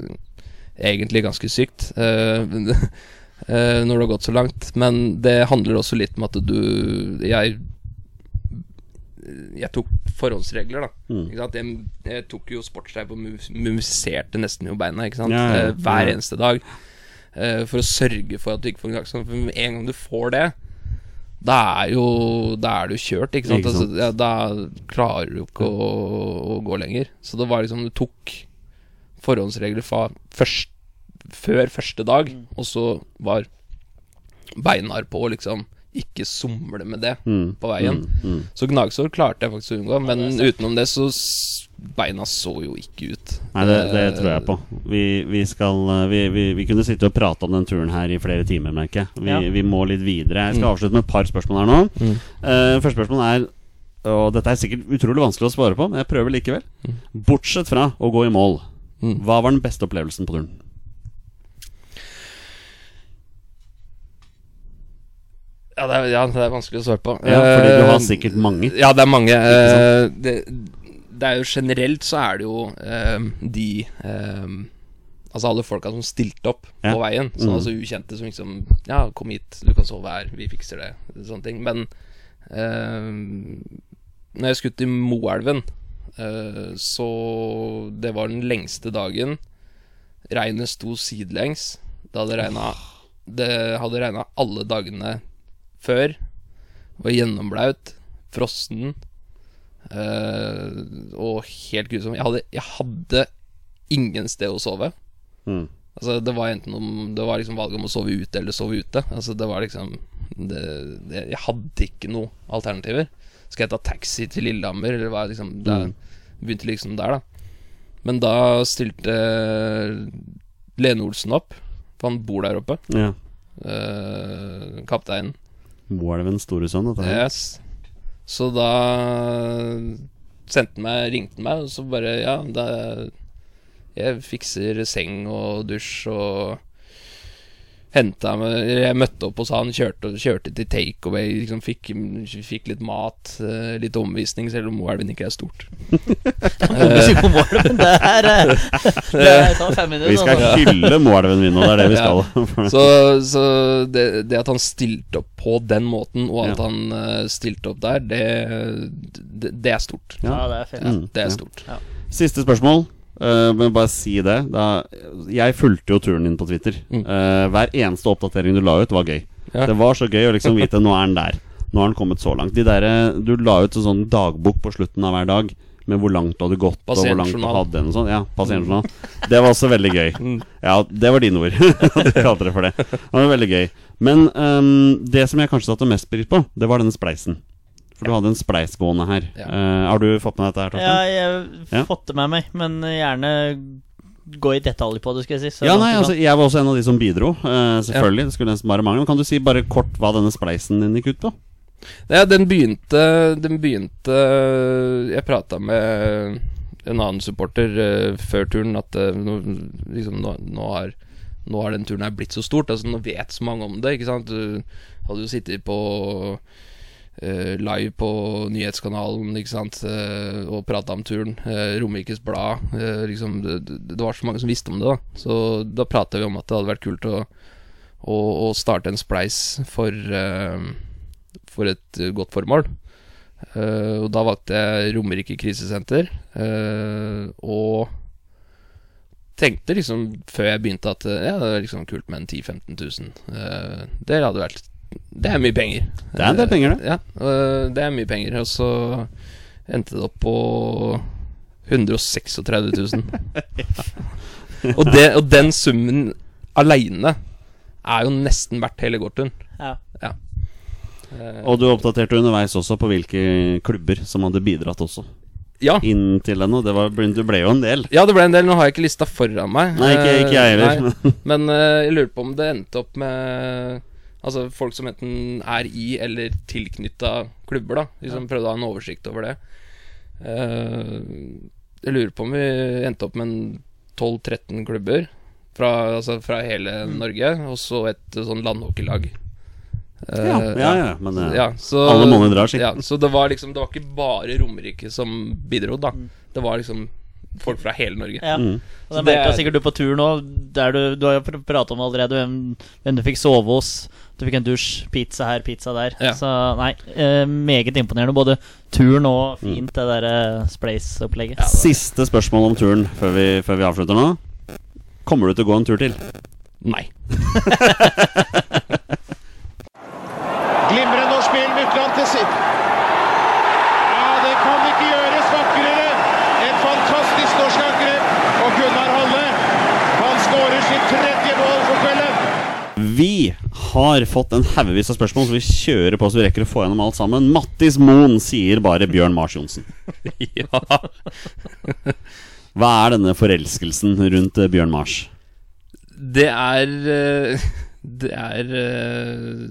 [0.73, 2.41] egentlig ganske sykt eh,
[3.47, 4.71] eh, når det har gått så langt.
[4.79, 6.57] Men det handler også litt om at du
[7.23, 7.59] Jeg
[9.55, 10.89] Jeg tok forhåndsregler, da.
[11.13, 11.27] Mm.
[11.37, 11.75] Jeg,
[12.09, 15.07] jeg tok jo sportsdrev og mumifiserte nesten jo beina?
[15.07, 16.63] Ja, ja, Eh, hver eneste dag.
[17.65, 19.23] for å sørge for at du ikke får gnagsår.
[19.25, 20.43] For med en gang du får det,
[21.43, 22.03] da er jo
[22.59, 23.65] Da er du kjørt, ikke sant?
[23.65, 23.89] Ikke sant.
[23.91, 24.31] Altså, ja, da
[24.87, 25.87] klarer du ikke å,
[26.55, 27.09] å gå lenger.
[27.21, 28.35] Så det var liksom Du tok
[29.23, 30.69] forhåndsregler fra først,
[31.31, 32.85] før første dag, og så
[33.23, 33.45] var
[34.59, 35.65] beinhard på, liksom.
[35.95, 37.55] Ikke somle med det Mm.
[37.61, 38.01] på veien.
[38.23, 38.29] Mm.
[38.33, 38.41] Mm.
[38.57, 41.07] Så gnagsår klarte jeg faktisk å unngå, men utenom det så
[41.97, 43.31] Beina så jo ikke ut.
[43.53, 44.55] Nei, det, det Eh, tror jeg på.
[44.87, 48.07] Vi, vi skal eh, vi, vi, vi kunne sitte og prate om den turen her
[48.09, 49.09] i flere timer, merker jeg.
[49.19, 49.39] Vi, Ja.
[49.57, 50.47] vi må litt videre.
[50.47, 50.71] Jeg skal Mm.
[50.75, 51.79] avslutte med et par spørsmål her nå.
[51.99, 52.15] Mm.
[52.43, 53.47] Uh, første spørsmål er
[54.05, 56.63] Og dette er sikkert utrolig vanskelig å svare på, men jeg prøver likevel.
[56.83, 56.95] Mm.
[57.23, 58.59] Bortsett fra å gå i mål,
[59.01, 59.19] Mm.
[59.23, 60.49] hva var den beste opplevelsen på turen?
[65.77, 67.15] Ja, det er, ja, det er vanskelig å svare på.
[67.25, 68.69] Ja, fordi du har sikkert mange.
[68.77, 69.37] Ja, det er mange.
[70.21, 70.33] Det,
[71.19, 74.69] det er jo generelt så er det jo um, de um,
[75.33, 76.91] Altså alle folka som stilte opp Ja.
[76.93, 77.31] på veien.
[77.33, 77.53] Så, Mm.
[77.55, 78.51] altså ukjente som liksom
[78.87, 80.91] Ja, kom hit, du kan sove her, vi fikser det.
[81.25, 81.63] Sånne ting.
[81.65, 81.87] Men
[82.51, 83.63] um,
[84.37, 85.63] når jeg skulle til Moelven,
[86.19, 87.07] uh, så
[87.99, 89.37] Det var den lengste dagen.
[90.31, 91.77] Regnet sto sidelengs.
[92.11, 92.73] Det hadde regna
[93.25, 95.21] Det hadde regna alle dagene
[95.79, 96.13] før.
[97.03, 97.93] Var gjennomblaut,
[98.31, 98.93] frossen
[99.91, 100.67] eh,
[101.19, 102.15] og helt grusom.
[102.15, 103.25] Jeg hadde, jeg hadde
[103.93, 104.91] ingen sted å sove.
[105.47, 105.65] Mm.
[105.99, 108.79] Altså Det var enten om Det var liksom valget om å sove ute eller sove
[108.81, 109.03] ute.
[109.13, 109.91] Altså Det var liksom
[110.39, 110.61] det,
[111.11, 113.09] det, Jeg hadde ikke noen alternativer.
[113.49, 115.93] Skal jeg ta taxi til Lillehammer, eller hva liksom Det Mm.
[116.41, 117.19] begynte liksom der, da.
[118.03, 119.13] Men da stilte
[120.81, 121.53] Lene Olsen opp,
[121.99, 122.79] for han bor der oppe.
[122.91, 123.13] Ja.
[123.63, 125.35] Uh, kapteinen.
[125.93, 127.25] Moelven store sønn, dette her.
[127.27, 127.59] Yes.
[128.25, 128.69] Så da
[130.47, 132.67] sendte han meg, ringte han meg, og så bare Ja, da,
[133.97, 136.61] jeg fikser seng og dusj og
[137.93, 141.91] henta meg Jeg møtte opp hos han, kjørte, kjørte til takeaway, liksom fikk,
[142.47, 145.67] fikk litt mat, eh, litt omvisning, selv om Moelven ikke er stort.
[147.73, 148.65] Det er eh,
[149.13, 150.09] Det tar fem minutter.
[150.11, 150.53] Vi skal altså.
[150.63, 152.03] hylle Moelven min nå, det er det vi Ja.
[152.03, 152.69] skal.
[152.73, 152.83] Så,
[153.27, 153.43] så
[153.93, 156.67] det, det at han stilte opp på den måten, og at Ja.
[156.69, 158.23] han eh, stilte opp der, det,
[159.13, 160.17] det, det er stort.
[160.23, 160.83] Ja, det er fint.
[160.87, 161.63] Mm, Det er stort.
[162.13, 162.85] Siste spørsmål.
[163.21, 164.39] Uh, men bare si det.
[164.53, 164.83] Da,
[165.31, 166.77] jeg fulgte jo turen din på Twitter.
[166.89, 167.03] Mm.
[167.05, 169.23] Uh, hver eneste oppdatering du la ut, var gøy.
[169.53, 169.67] Ja.
[169.69, 171.37] Det var så gøy å liksom vite nå er han der.
[171.73, 172.53] Nå har han kommet så langt.
[172.53, 172.85] De der,
[173.21, 175.53] du la ut en sånn dagbok på slutten av hver dag
[175.89, 177.81] med hvor langt du hadde gått, og hvor langt du hadde.
[177.81, 178.09] en sånn.
[178.11, 178.85] Ja, pasientjournal.
[179.29, 180.11] Det var også veldig gøy.
[180.15, 180.37] Mm.
[180.63, 181.57] Ja, det var dine ord.
[182.07, 182.71] du kalte det for det.
[182.79, 183.65] Det var veldig gøy.
[184.03, 184.69] Men um,
[185.03, 187.41] det som jeg kanskje satte mest pris på, det var denne spleisen.
[188.03, 189.29] For du hadde en spleis gående her.
[189.39, 189.47] Ja.
[189.47, 190.91] Eh, har du fått med dette her, Torstein?
[190.91, 191.23] Ja, jeg
[191.71, 191.85] har Ja.
[191.87, 193.31] fått det med meg, men gjerne
[194.39, 195.59] gå i detalj på det, skal jeg si.
[195.59, 197.33] så Ja, nei, altså Jeg var også en av de som bidro.
[197.43, 198.25] Uh, selvfølgelig.
[198.29, 199.03] Det skulle nesten bare mangle.
[199.03, 201.33] Men kan du si bare kort hva denne spleisen din gikk ut på?
[202.07, 204.15] Ja, den begynte Den begynte
[205.11, 206.39] Jeg prata med
[206.85, 209.37] en annen supporter uh, før turen at uh, nå,
[209.91, 210.93] liksom, nå, nå, har,
[211.47, 212.71] nå har den turen her blitt så stort.
[212.71, 213.97] Altså Nå vet så mange om det.
[213.97, 214.63] Ikke sant Du
[215.07, 215.75] hadde jo sittet på
[216.33, 216.37] eh,
[217.21, 218.09] live på
[218.51, 221.35] nyhetskanalen ikke sant eh, og prata om turen.
[221.45, 222.63] Uh, Romerikes Blad.
[222.73, 224.89] eh, liksom, det, var så mange som visste om det.
[224.89, 227.23] da Så da prata vi om at det hadde vært kult å
[228.03, 228.15] å,
[228.47, 229.37] å starte en spleis
[229.69, 230.69] for, eh,
[231.51, 232.67] for et eh, godt formål.
[233.53, 236.09] Eh, og da valgte jeg Romerike krisesenter,
[236.39, 237.91] eh, og
[239.39, 242.43] tenkte liksom før jeg begynte at eh, ja, det er liksom kult med en 10
[242.67, 243.11] 000-15 000.
[243.33, 244.69] Eh, det hadde vært
[245.09, 245.87] Det er mye penger.
[246.13, 246.93] Det er en del penger, det.
[246.93, 246.97] Ja,
[247.73, 248.39] det er mye penger.
[248.41, 248.69] Og så
[249.67, 250.35] endte det opp på
[251.71, 253.03] 136 000.
[254.77, 256.11] og, det, og den summen
[256.59, 257.15] aleine
[257.83, 259.33] er jo nesten verdt hele gårdturen.
[259.59, 259.75] Ja.
[260.01, 260.13] ja.
[261.43, 263.25] Og du oppdaterte underveis også på hvilke
[263.65, 265.05] klubber som hadde bidratt også
[265.63, 265.77] ja.
[265.85, 267.85] inn til den, og det, var, det ble jo en del.
[267.93, 268.45] ja, det ble en del.
[268.47, 269.77] Nå har jeg ikke lista foran meg.
[269.79, 271.17] Nei, ikke, ikke jeg Eh, heller.
[271.29, 273.81] Men uh, jeg lurer på om det endte opp med
[274.23, 277.85] Altså folk som enten er i eller tilknytta klubber, da.
[278.01, 279.33] Liksom Prøvde å ha en oversikt over det.
[280.23, 280.93] Eh,
[281.83, 282.43] jeg lurer på om vi
[282.87, 283.63] endte opp med en
[283.99, 285.09] 12-13 klubber
[285.53, 285.69] fra,
[285.99, 286.95] altså fra hele Mm.
[287.01, 289.09] Norge, og så et sånn landhockeylag.
[290.07, 292.57] Eh, Ja, ja, ja, men eh, ja, så, alle måneder drar, si.
[292.59, 295.91] Ja, så det var liksom Det var ikke bare Romerike som bidro, da.
[296.33, 296.87] Det var liksom
[297.41, 298.19] folk fra hele Norge.
[298.21, 298.37] Ja.
[298.37, 298.59] Mm.
[298.89, 300.07] Og Så det merka er- sikkert du på tur nå.
[300.53, 303.89] Der du, du har jo prata om allerede hvem, hvem du fikk sove hos.
[304.19, 305.95] Du fikk en dusj, pizza her, pizza der.
[305.99, 306.13] Ja.
[306.13, 306.29] Så
[306.59, 308.13] nei, eh, meget imponerende.
[308.13, 308.37] Både
[308.71, 311.41] turen og fint det derre Splace-opplegget.
[311.49, 314.17] Siste spørsmål om turen før vi, før vi avslutter nå.
[315.03, 315.93] Kommer du til å gå en tur til?
[316.63, 316.85] Nei.
[320.69, 322.33] Glimrende norsk spill, Mykland til sitt.
[323.93, 325.89] Ja, det kan ikke gjøres vakrere.
[326.47, 328.03] Et fantastisk norsk angrep.
[328.45, 329.25] Og Gunnar Halle,
[329.99, 332.13] han skårer sitt tredje mål for kvelden.
[332.97, 333.11] Vi
[333.73, 336.63] har fått en haugevis av spørsmål, så vi kjører på så vi rekker å få
[336.63, 337.29] gjennom alt sammen.
[337.33, 339.65] Mattis Moen sier bare Bjørn Mars Johnsen.
[340.39, 340.47] ja.
[342.53, 344.99] Hva er denne forelskelsen rundt eh, Bjørn Mars?
[345.93, 347.45] Det er eh,
[347.81, 349.47] Det er eh,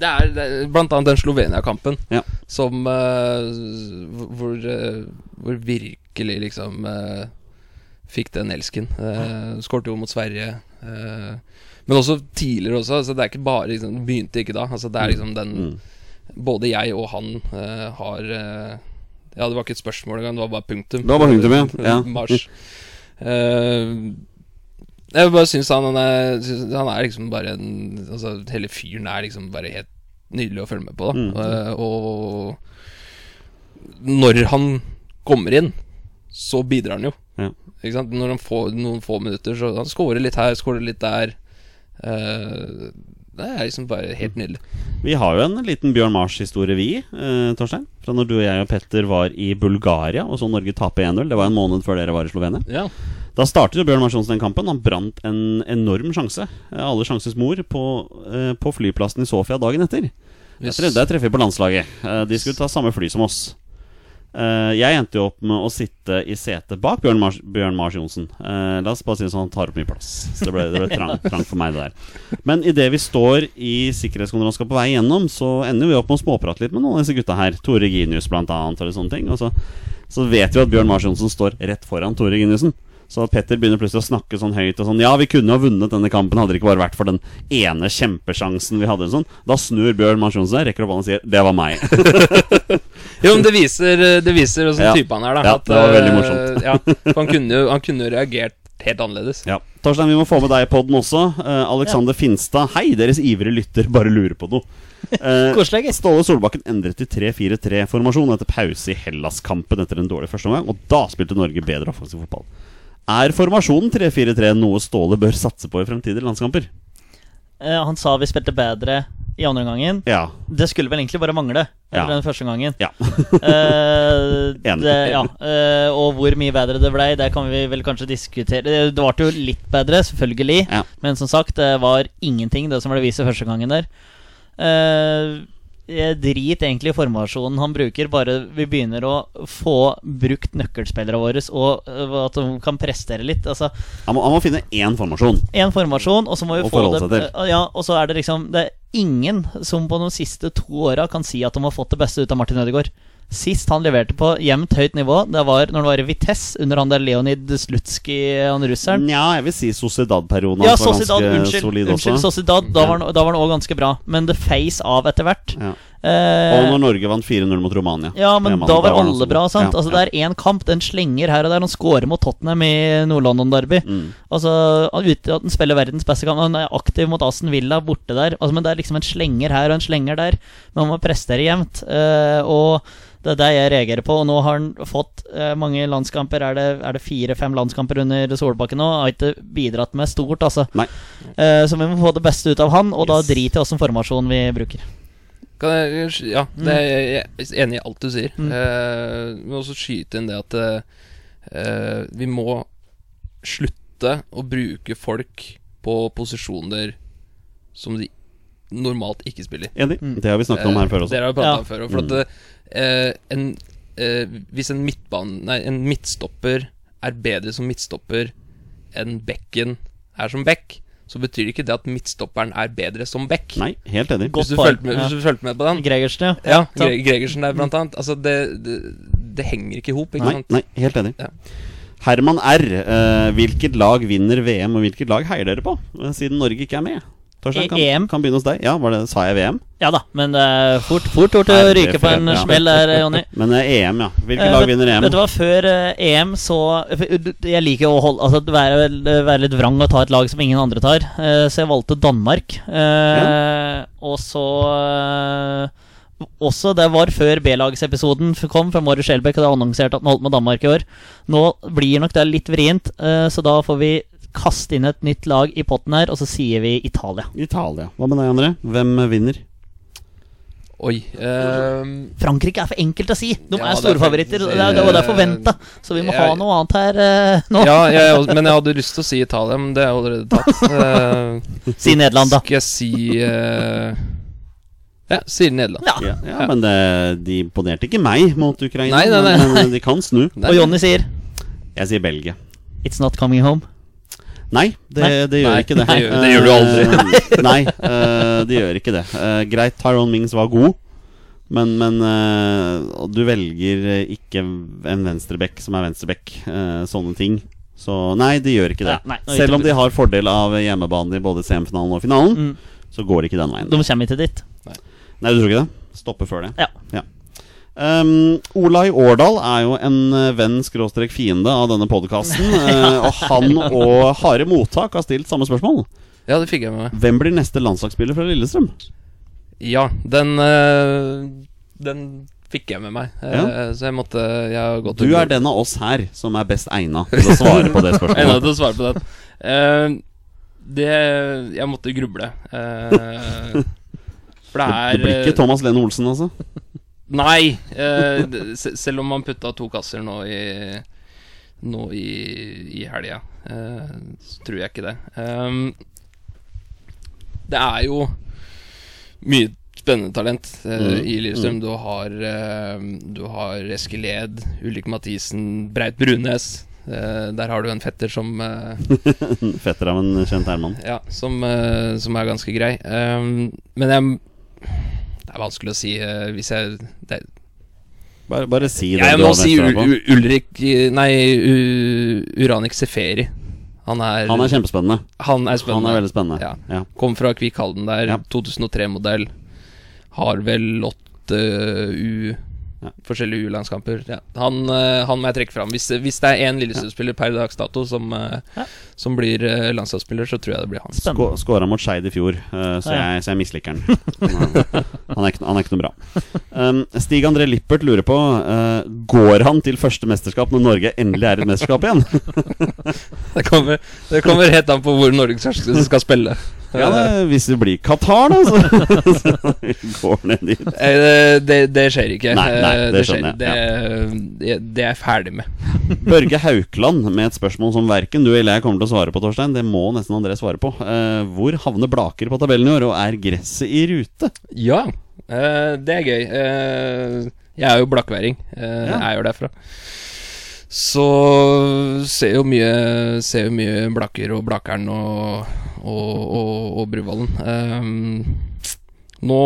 [0.00, 2.22] det er, det er blant annet den Slovenia-kampen Ja.
[2.48, 4.54] som hvor,
[5.44, 6.86] hvor virkelig liksom
[8.10, 8.88] fikk den elsken.
[8.98, 10.54] Uh, Skårte jo mot Sverige.
[10.82, 11.34] eh,
[11.90, 13.00] men også tidligere også.
[13.00, 14.68] Altså det er ikke bare liksom, det Begynte ikke da.
[14.70, 15.72] Altså det er liksom den Mm.
[16.46, 18.78] Både jeg og han uh, har uh,
[19.34, 21.02] Ja, det var ikke et spørsmål engang, det var bare punktum.
[21.02, 21.64] Det var bare punktum, ja.
[21.88, 21.96] Ja.
[22.06, 22.44] Mars.
[23.18, 24.14] Uh,
[25.10, 29.08] jeg bare syns han, han, er, synes han er liksom bare en Altså Hele fyren
[29.10, 29.90] er liksom bare helt
[30.30, 31.10] nydelig å følge med på.
[31.10, 31.14] Da.
[31.18, 31.30] Mm.
[31.42, 32.54] Eh, og
[34.06, 34.66] når han
[35.26, 35.72] kommer inn,
[36.30, 37.12] så bidrar han jo.
[37.40, 37.50] Ja.
[37.80, 38.14] Ikke sant?
[38.14, 41.34] Når han får noen få minutter, så han scorer litt her, scorer litt der.
[42.02, 42.90] Eh,
[43.40, 44.58] det er liksom bare helt nydelig.
[45.04, 47.86] Vi har jo en liten Bjørn Mars-historie, vi, eh, Torstein.
[48.04, 51.28] Fra når du og jeg og Petter var i Bulgaria og så Norge tape 1-0.
[51.30, 52.60] Det var en måned før dere var i Slovenia.
[52.68, 52.88] Ja.
[53.36, 54.66] Da startet jo Bjørn Mars Johnsen den kampen.
[54.68, 56.48] Han brant en enorm sjanse.
[56.72, 57.84] eh, Alle sjanses mor på,
[58.28, 60.10] eh, på flyplassen i Sofia dagen etter.
[60.60, 60.76] Yes.
[60.76, 61.86] Der, der treffer vi på landslaget.
[62.04, 63.54] Eh, De skulle ta samme fly som oss.
[64.30, 67.96] Eh, Jeg endte jo opp med å sitte i setet bak Bjørn Mars, Bjørn Mars
[67.98, 68.28] Johnsen.
[68.38, 70.10] Uh, La oss bare si det sånn, han tar opp mye plass.
[70.38, 72.42] Så det ble, det ble trangt trang for meg, det der.
[72.46, 76.10] Men idet vi står i sikkerhetskontrollen og skal på vei gjennom, så ender vi opp
[76.12, 77.58] med å småprate litt med noen av disse gutta her.
[77.64, 79.26] Tore Ginius blant annet, eller sånne ting.
[79.34, 79.50] Og så,
[80.10, 82.72] så vet vi at Bjørn Mars Johnsen står rett foran Tore Giniusen.
[83.10, 85.90] Så Petter begynner plutselig å snakke sånn høyt og sånn Ja, vi kunne ha vunnet
[85.90, 87.18] denne kampen, hadde det ikke bare vært for den
[87.50, 89.08] ene kjempesjansen vi hadde.
[89.10, 89.26] Sånn.
[89.50, 92.80] Da snur Bjørn Mars Johnsen seg, rekker opp hånden og sier 'Det var meg'.
[93.20, 94.94] Jo, men det viser, det viser åssen Ja.
[94.96, 95.42] type han er, da.
[95.44, 96.62] Ja, At, det var veldig eh, morsomt.
[96.68, 96.76] ja,
[97.18, 99.42] han kunne jo han kunne jo reagert helt annerledes.
[99.48, 99.58] Ja.
[99.84, 101.26] Torstein, vi må få med deg i poden også.
[101.36, 104.64] Uh, Alexander Finstad, hei, deres ivrige lytter, bare lurer på noe.
[105.56, 105.98] Koselig, gitt.
[105.98, 110.80] Ståle Solbakken endret til 3-4-3-formasjon etter pause i Hellas-kampen etter en dårlig første omgang, og
[110.92, 112.44] da spilte Norge bedre offensiv fotball.
[113.10, 116.68] Er formasjonen 3-4-3 noe Ståle bør satse på i fremtidige landskamper?
[117.60, 119.02] Uh, han sa vi spilte bedre
[119.38, 120.02] i andre omgangen.
[120.08, 120.24] Ja.
[120.46, 122.06] Det skulle vel egentlig bare mangle Ja.
[122.06, 122.74] den første gangen.
[122.78, 122.90] Ja.
[123.00, 125.22] uh, det, ja.
[125.22, 128.62] Uh, og hvor mye bedre det blei, det kan vi vel kanskje diskutere.
[128.90, 130.66] Det ble jo litt bedre, selvfølgelig.
[130.70, 130.84] Ja.
[131.02, 133.88] Men som sagt, det var ingenting, det som ble vist første gangen der.
[134.60, 135.46] Jeg
[136.20, 139.14] drit egentlig i formasjonen han bruker, bare vi begynner å
[139.48, 143.46] få brukt nøkkelspillere våre, og øh, at de kan prestere litt.
[143.50, 143.70] Altså,
[144.06, 145.40] Han må, han må finne én formasjon.
[145.52, 147.28] én formasjon, og så må vi Og få det til.
[147.50, 151.06] Ja, og så er det liksom Det er ingen som på de siste to åra
[151.10, 152.90] kan si at de har fått det beste ut av Martin Ødegaard.
[153.30, 156.80] Sist han leverte på jevnt høyt nivå, det var når det var i Vitesse, under
[156.82, 159.04] han der Leonid Slutskij, han russeren.
[159.06, 161.62] Nja, jeg vil si Sociedad-perioden Ja, var Sociedad, ganske unnskyld.
[161.62, 162.24] solid unnskyld også.
[162.32, 163.92] Sociedad, da var, han- da var han også ganske bra.
[164.06, 165.54] Men det face av etter hvert.
[165.60, 165.72] Ja.
[166.02, 168.10] Eh, Og når Norge vant 4-0 mot Romania.
[168.16, 169.74] ja, men da var alle bra, sant?
[169.74, 171.60] Ja, altså, det er én kamp, den slenger her og der.
[171.60, 173.82] Han scorer mot Tottenham i Nord-London-derby.
[173.84, 174.06] Mm.
[174.32, 174.54] Altså,
[174.96, 176.40] at han spiller verdens beste kamp.
[176.40, 178.38] Han er aktiv mot Aston Villa borte der.
[178.40, 180.38] Altså, men det er liksom en slenger her og en slenger der.
[180.74, 181.82] Men man må prestere jevnt.
[181.84, 182.80] eh, og
[183.20, 184.14] det er det jeg reagerer på.
[184.22, 186.40] Og nå har han fått eh, mange landskamper.
[186.40, 188.86] Er det, er det fire-fem landskamper under Solbakken nå?
[189.02, 190.64] Har ikke bidratt med stort, altså.
[190.72, 190.86] Nei.
[191.36, 193.82] Eh, så vi må få det beste ut av han, og da driter jeg åssen
[193.82, 194.80] formasjon vi bruker.
[195.60, 198.32] Kan jeg, ja, det er, jeg er enig i alt du sier.
[198.40, 198.50] Mm.
[198.56, 202.62] Eh, men også skyte inn det at eh, vi må
[203.44, 205.44] slutte å bruke folk
[205.84, 206.94] på posisjoner
[207.76, 208.08] som de
[208.70, 209.72] normalt ikke spiller.
[209.74, 209.98] Enig.
[210.00, 210.16] Mm.
[210.22, 211.14] Det har vi snakket om her før Eh, også.
[211.16, 211.58] Dere har vi prata Ja.
[211.58, 211.84] om før.
[211.84, 212.28] og For at
[212.70, 213.56] eh, en,
[213.96, 216.68] eh, Hvis en midtbane Nei, en midtstopper
[217.02, 218.30] er bedre som midtstopper
[218.94, 219.76] enn bekken
[220.18, 220.80] er som bekk,
[221.10, 223.56] så betyr ikke det at midtstopperen er bedre som back.
[223.58, 224.28] Nei, helt enig.
[224.36, 225.34] Hvis du, fulgte med, ja.
[225.42, 225.82] med på den?
[225.82, 226.36] Gregersen, ja.
[226.46, 226.60] Ja.
[226.78, 227.98] Gre Gregersen der, blant annet.
[227.98, 228.76] Altså, det, det,
[229.40, 230.54] det henger ikke i hop, ikke Nei, sant?
[230.54, 231.14] nei, helt enig.
[231.18, 231.32] Ja.
[232.06, 232.62] Herman R.
[232.80, 235.74] eh, hvilket lag vinner VM, og hvilket lag heier dere på?
[235.98, 237.02] eh, Siden Norge ikke er med.
[237.40, 238.06] Torstein, kan, E- EM.
[238.08, 238.60] kan begynne hos deg.
[238.64, 239.60] Ja, det, Sa jeg VM?
[239.80, 242.40] Ja da, men er fort, fort gjort å ryke på en ja.
[242.42, 243.22] smell der, Jonny.
[243.40, 244.08] Men uh, EM, ja.
[244.28, 245.06] Hvilket uh, lag vinner EM?
[245.06, 246.58] Vet du hva, før eh, EM så
[247.48, 248.90] Jeg liker jo å holde Altså være,
[249.24, 251.06] være litt vrang og ta et lag som ingen andre tar.
[251.16, 252.58] Eh, så jeg valgte Danmark.
[252.68, 253.86] Ja.
[254.04, 259.56] Og så eh, Også det var før B-lagsepisoden kom fra Måre Skjelbæk, og det er
[259.56, 260.84] annonsert at han holdt med Danmark i år.
[261.32, 263.94] Nå blir nok det litt vrient, eh, så da får vi
[264.36, 267.26] kaste inn et nytt lag i potten her, og så sier vi Italia.
[267.34, 267.88] Italia.
[267.98, 268.50] Hva med deg, André?
[268.62, 269.38] Hvem vinner?
[270.80, 270.94] Oi.
[271.12, 271.88] eh,
[272.22, 273.34] Frankrike er for enkelt å si.
[273.36, 274.44] De Ja, er det er storfavoritter.
[274.48, 275.52] Det er, det, det er forventa.
[275.84, 277.64] Så vi må ha noe annet her eh, nå.
[277.68, 280.62] ja, jeg, men jeg hadde lyst til å si Italia, men det er allerede tatt.
[280.70, 282.40] Eh, Si Nederland, da.
[282.40, 282.88] Skal jeg si
[283.20, 283.92] eh,
[285.10, 285.84] Ja, sier Nederland.
[285.90, 285.96] Ja.
[286.06, 286.72] Ja, ja men det,
[287.28, 288.94] de imponerte ikke meg mot Ukraina.
[289.02, 289.34] Nei, nei, nei.
[289.42, 290.30] Men, men de kan snu.
[290.32, 290.48] Nei.
[290.54, 291.04] Og Jonny sier
[291.76, 292.38] Jeg sier Belgia.
[292.88, 293.60] It's not coming home.
[294.50, 295.26] Nei, det, Nei.
[295.30, 295.86] det gjør Nei, ikke det.
[295.90, 297.42] det gjør- det gjør du aldri.
[297.48, 299.04] nei, uh, det gjør ikke det.
[299.14, 300.74] Uh, greit, Tyrone Mings var god,
[301.54, 306.34] men, men uh, du velger eh, ikke en venstrebekk som er venstrebekk.
[306.46, 307.40] eh, sånne ting.
[307.80, 308.98] Så nei, det gjør ikke det.
[308.98, 312.82] Ja, nei, Selv om de har fordel av hjemmebane i både semifinalen og finalen, Mm.
[312.92, 313.70] så går det ikke den veien.
[313.72, 314.42] De kommer ikke dit.
[314.66, 315.96] Nei, du tror ikke det?
[316.02, 316.52] Stopper før det?
[316.94, 317.02] Ja.
[317.78, 322.50] Um, Olai Årdal er jo en eh, venn skråstrek fiende av denne podkasten.
[323.06, 325.84] og han og Hare Mottak har stilt samme spørsmål.
[326.28, 326.92] Ja, det fikk jeg med.
[327.00, 328.68] Hvem blir neste landslagsspiller fra Lillestrøm?
[329.60, 331.24] Ja, den uh,
[331.82, 332.04] Den
[332.52, 333.10] fikk jeg med meg.
[333.22, 333.42] Ja.
[333.46, 336.46] Uh, Så jeg måtte Jeg har gått Du er den av oss her som er
[336.48, 338.40] best egna til å svare på det spørsmålet.
[338.44, 339.04] til å svare på.
[339.40, 339.98] Eh,
[340.80, 340.88] det
[341.56, 342.30] Jeg måtte gruble.
[342.50, 343.60] Eh,
[344.50, 346.30] for det er Det blir ikke Thomas Lene Olsen, altså?
[347.10, 347.58] Nei.
[347.74, 348.22] eh,
[348.56, 350.40] selv om man putta to kasser nå i
[351.60, 352.06] Nå i,
[352.80, 353.90] i helga, eh,
[354.24, 354.94] så tror jeg ikke det.
[355.20, 355.74] Um,
[357.50, 357.98] det er jo
[359.28, 361.58] mye spennende talent eh, Mm, i Lillestrøm.
[361.60, 362.86] Du har eh,
[363.18, 366.64] Du har Eskil Ed, Ulrik Mathisen, Breit Brunes.
[366.88, 368.72] Uh, der har du en fetter som uh,
[369.66, 370.78] Fetter av en kjent herremann.
[370.80, 372.72] Ja, som, uh, som er ganske grei.
[372.88, 374.70] Um, men jeg
[375.30, 377.20] Det er vanskelig å si uh, hvis jeg det,
[378.30, 380.60] Bare, bare si det Jeg må si Ulrik
[380.94, 381.54] Nei, U
[382.44, 383.28] Uranik Seferi.
[383.90, 385.00] Han er, Han er kjempespennende.
[385.26, 385.80] han er spennende.
[385.80, 386.38] Han er veldig spennende.
[386.42, 386.52] Ja.
[386.70, 386.82] Ja.
[387.00, 388.18] Kom fra Kvik Halden der, Ja.
[388.30, 389.26] 2003-modell.
[390.18, 391.40] Har vel åtte
[391.94, 392.34] U
[392.80, 392.90] Ja.
[393.04, 393.98] Forskjellige U-landskamper.
[394.08, 394.16] Ja.
[394.40, 395.68] Han, eh, han må jeg trekke fram.
[395.68, 398.64] Hvis, hvis det er én Lillestrøm-spiller per dags dato som, eh, Ja.
[398.96, 400.96] som blir eh, landslagsspiller, så tror jeg det blir han.
[400.96, 403.12] Skå- Skåra mot Skeid i fjor, så, Ja, ja.
[403.18, 403.82] jeg, så jeg misliker han.
[405.10, 405.92] Han er, ikke, han er ikke noe bra.
[406.56, 411.28] Um, Stig André Lippert lurer på uh, Går han til første mesterskap når Norge endelig
[411.28, 412.00] er i et mesterskap igjen?
[413.36, 413.78] Det kommer,
[414.10, 416.34] det kommer helt an på hvor Norge skal spille.
[416.76, 418.60] Ja, det, Hvis det blir Qatar, da, så,
[419.22, 419.32] så
[420.00, 420.60] går ned dit.
[420.76, 421.14] Eh, Det,
[421.48, 422.34] det, det skjer ikke.
[422.38, 425.66] Nei, nei, det, det skjer- skjønner jeg, Det, det, det er jeg ferdig med.
[426.06, 429.22] Børge Haukland med et spørsmål som verken du eller jeg kommer til å svare på,
[429.24, 429.56] Torstein.
[429.56, 430.70] Det må nesten André svare på.
[430.84, 434.30] Eh, hvor havner Blaker på tabellen i år, og er gresset i rute?
[434.54, 434.84] Ja,
[435.26, 436.22] eh, det er gøy.
[436.42, 438.38] Eh, jeg er jo blakkværing.
[438.56, 438.94] Eh, Ja.
[438.94, 439.50] Jeg er jo derfra.
[440.70, 441.04] Så
[442.06, 445.48] ser jo mye Ser jo mye Blakker og blakeren og,
[445.82, 447.32] og, og, og Bruvollen.
[447.42, 448.22] Um,
[449.26, 449.40] nå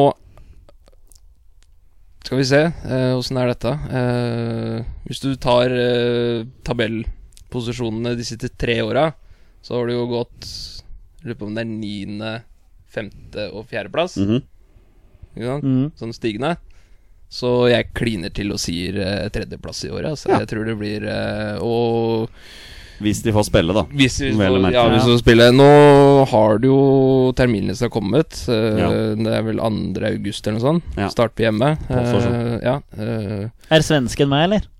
[2.25, 2.61] skal vi se,
[3.18, 3.72] åssen uh, er dette?
[3.91, 9.11] Uh, hvis du tar uh, tabellposisjonene de siste tre åra,
[9.64, 10.49] så har du jo gått
[11.25, 12.33] lurer på om det er niende,
[12.89, 14.16] femte og fjerdeplass.
[14.20, 14.41] Mm.
[15.99, 16.55] sånn stigende.
[17.35, 20.12] Så jeg kliner til og sier eh, tredjeplass i året.
[20.14, 20.30] Altså.
[20.37, 22.28] Jeg tror det blir eh, Og
[23.03, 23.82] Hvis de får spille, da.
[23.91, 24.76] hvis de, Vel å merke.
[24.78, 25.66] ja, hvis de får spille Nå
[26.30, 28.39] har det jo terminlista kommet.
[28.47, 28.91] eh, Ja.
[29.18, 30.05] Det er vel 2.
[30.12, 30.95] august eller noe sånt.
[31.01, 31.09] Ja.
[31.11, 31.72] Start på hjemme.
[31.91, 34.70] Påstår Eh, ja, eh, Er svensken meg, eller?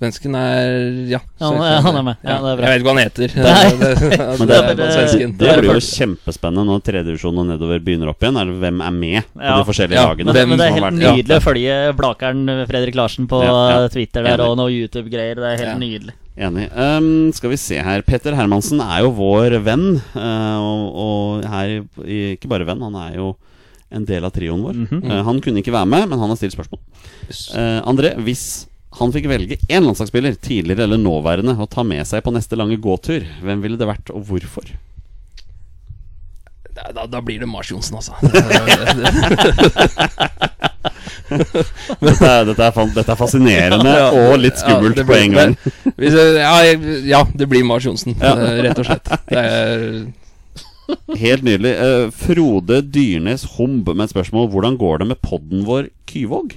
[0.00, 1.20] Svensken er Ja.
[1.40, 2.16] Han- svensken han er med.
[2.24, 2.64] Ja, det er bra.
[2.64, 3.28] Jeg vet ikke hva han heter.
[3.36, 3.70] Nei.
[3.80, 8.40] Det- det- Men det blir jo kjempespennende når tredjedivisjon og nedover begynner opp igjen.
[8.40, 10.32] Er det hvem er med på de forskjellige Ja, lagene?
[10.32, 11.12] Men, men det er helt ja.
[11.14, 13.88] nydelig å følge Blakeren Fredrik Larsen på Ja, ja.
[13.92, 15.36] Twitter der og noe YouTube-greier.
[15.36, 16.16] Det er helt nydelig.
[16.40, 16.70] Enig.
[16.72, 18.00] Um, skal vi se her.
[18.06, 20.00] Petter Hermansen er jo vår venn.
[20.14, 23.34] Uh, og, og her Ikke bare venn, han er jo
[23.90, 24.72] en del av trioen vår.
[24.78, 25.04] Mm -hmm.
[25.10, 26.80] uh, han kunne ikke være med, men han har stilt spørsmål.
[27.52, 28.66] Uh, André, hvis
[28.98, 32.78] han fikk velge én landslagsspiller, tidligere eller nåværende, å ta med seg på neste lange
[32.82, 34.72] gåtur, hvem ville det vært, og hvorfor?
[36.70, 38.14] Da, da, blir det Mars Johnsen, altså.
[41.30, 45.52] Dette er, dette er, dette er fascinerende og litt skummelt Ja, blir, på en gang.
[46.00, 46.54] jeg, ja,
[47.06, 48.32] ja, det blir Mars Johnsen, ja.
[48.64, 49.12] rett og slett.
[49.28, 49.84] Det er
[51.20, 51.70] Helt nydelig.
[51.70, 54.48] Eh, Frode Dyrnes Humb med et spørsmål.
[54.50, 56.56] Hvordan går det med podden vår Kyvåg?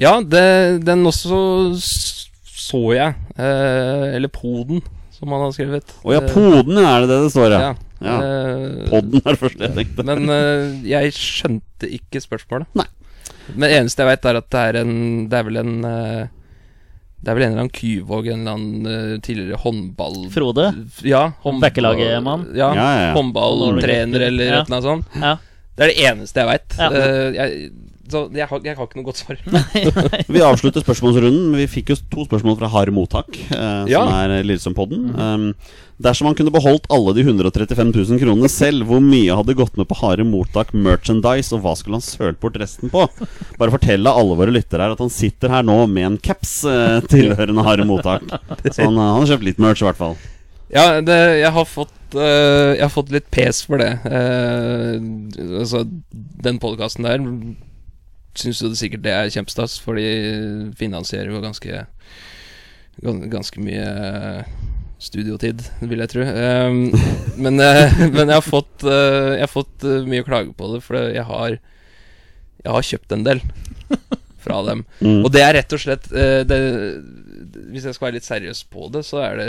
[0.00, 0.44] Ja, det,
[0.84, 1.38] den også
[1.78, 3.14] så jeg.
[3.38, 4.80] Eh, eller Poden,
[5.14, 5.92] som han har skrevet.
[6.02, 7.60] Å ja, Eh, Poden er det det det står, ja.
[7.60, 7.74] ja.
[8.08, 8.14] ja.
[8.24, 10.06] Eh, Podden er det første jeg tenkte.
[10.10, 12.70] Men eh, jeg skjønte ikke spørsmålet.
[12.80, 12.88] Nei.
[13.54, 14.92] Men det eneste jeg vet, er at det er en
[15.28, 16.22] Det er vel en eh,
[17.20, 20.16] Det er vel en eller annen Kyvåg, en eller annen eh, tidligere håndball...
[20.32, 20.70] Frode?
[21.04, 22.46] Ja, håndball- Backelaget-mann?
[22.56, 23.14] Ja, Ja, ja, ja.
[23.18, 24.62] håndballtrener eller Ja.
[24.64, 25.18] et sånt.
[25.20, 25.36] Ja.
[25.76, 26.76] Det er det eneste jeg veit.
[26.78, 26.88] Ja.
[27.36, 27.70] jeg,
[28.10, 29.38] så jeg, har, jeg har ikke noe godt svar.
[30.34, 31.54] Vi avslutter spørsmålsrunden.
[31.56, 34.04] Vi fikk jo to spørsmål fra Hard Mottak, eh, Ja.
[34.04, 35.06] som er Lillestrøm-podden.
[35.16, 35.46] Um,
[36.02, 39.88] dersom han kunne beholdt alle de 135 000 kronene selv, hvor mye hadde gått med
[39.88, 43.06] på Hare Mottak merchandise, og hva skulle han sølt bort resten på?
[43.60, 47.00] Bare fortelle alle våre lyttere her at han sitter her nå med en caps eh,
[47.10, 48.26] tilhørende Hare Mottak.
[48.68, 50.16] Så han, eh, han har kjøpt litt merch, i hvert fall.
[50.74, 53.92] Ja, det, jeg har fått uh, Jeg har fått litt pes for det.
[54.02, 54.96] Uh,
[55.60, 55.84] altså,
[56.42, 57.22] den podkasten der
[58.38, 61.84] syns jo det sikkert det er kjempestas, for de finansierer jo ganske
[63.02, 63.86] Ganske mye
[65.02, 66.22] studiotid, vil jeg tro.
[66.22, 66.84] Um,
[67.44, 70.82] men, eh, men jeg har fått, eh, jeg har fått eh, mye klage på det,
[70.86, 71.58] for jeg har
[72.64, 73.42] Jeg har kjøpt en del
[74.40, 74.84] fra dem.
[75.04, 75.24] Mm.
[75.24, 76.58] Og det er rett og slett eh, det,
[77.72, 79.48] Hvis jeg skal være litt seriøs på det, så er det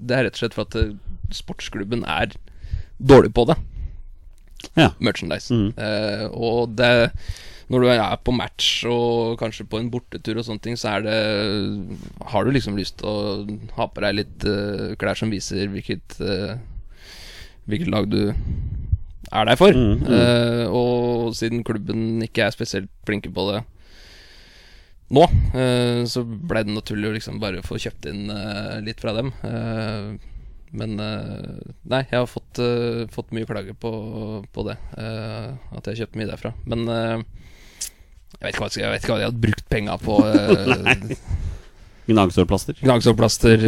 [0.00, 0.96] Det er rett og slett for at eh,
[1.34, 2.34] sportsklubben er
[2.98, 3.56] dårlig på det.
[4.76, 4.90] Ja.
[4.98, 5.54] Merchandise.
[5.54, 5.70] Mm.
[5.78, 6.92] Uh, og det
[7.70, 11.04] når du er på match og kanskje på en bortetur og sånne ting, så er
[11.06, 11.18] det
[12.32, 13.44] Har du liksom lyst til å
[13.76, 16.56] ha på deg litt uh, klær som viser hvilket uh,
[17.70, 18.32] Hvilket lag du
[19.30, 19.70] er der for.
[19.70, 20.08] Mm, mm.
[20.10, 23.62] Uh, og siden klubben ikke er spesielt flinke på det
[25.10, 25.24] nå,
[26.06, 28.28] så ble det naturlig å liksom bare få kjøpt inn
[28.86, 29.32] litt fra dem.
[29.42, 30.04] Eh,
[30.70, 31.60] men eh,
[31.90, 33.90] nei, jeg har fått, eh, fått mye klager på,
[34.52, 34.76] på det.
[34.96, 36.52] eh, at jeg har kjøpt mye derfra.
[36.70, 37.24] Men jeg,
[38.40, 40.18] vet ikke hva jeg, jeg ikke hva jeg hadde brukt penga på.
[42.10, 42.78] Gnagsårplaster.
[42.80, 43.66] Gnagsårplaster,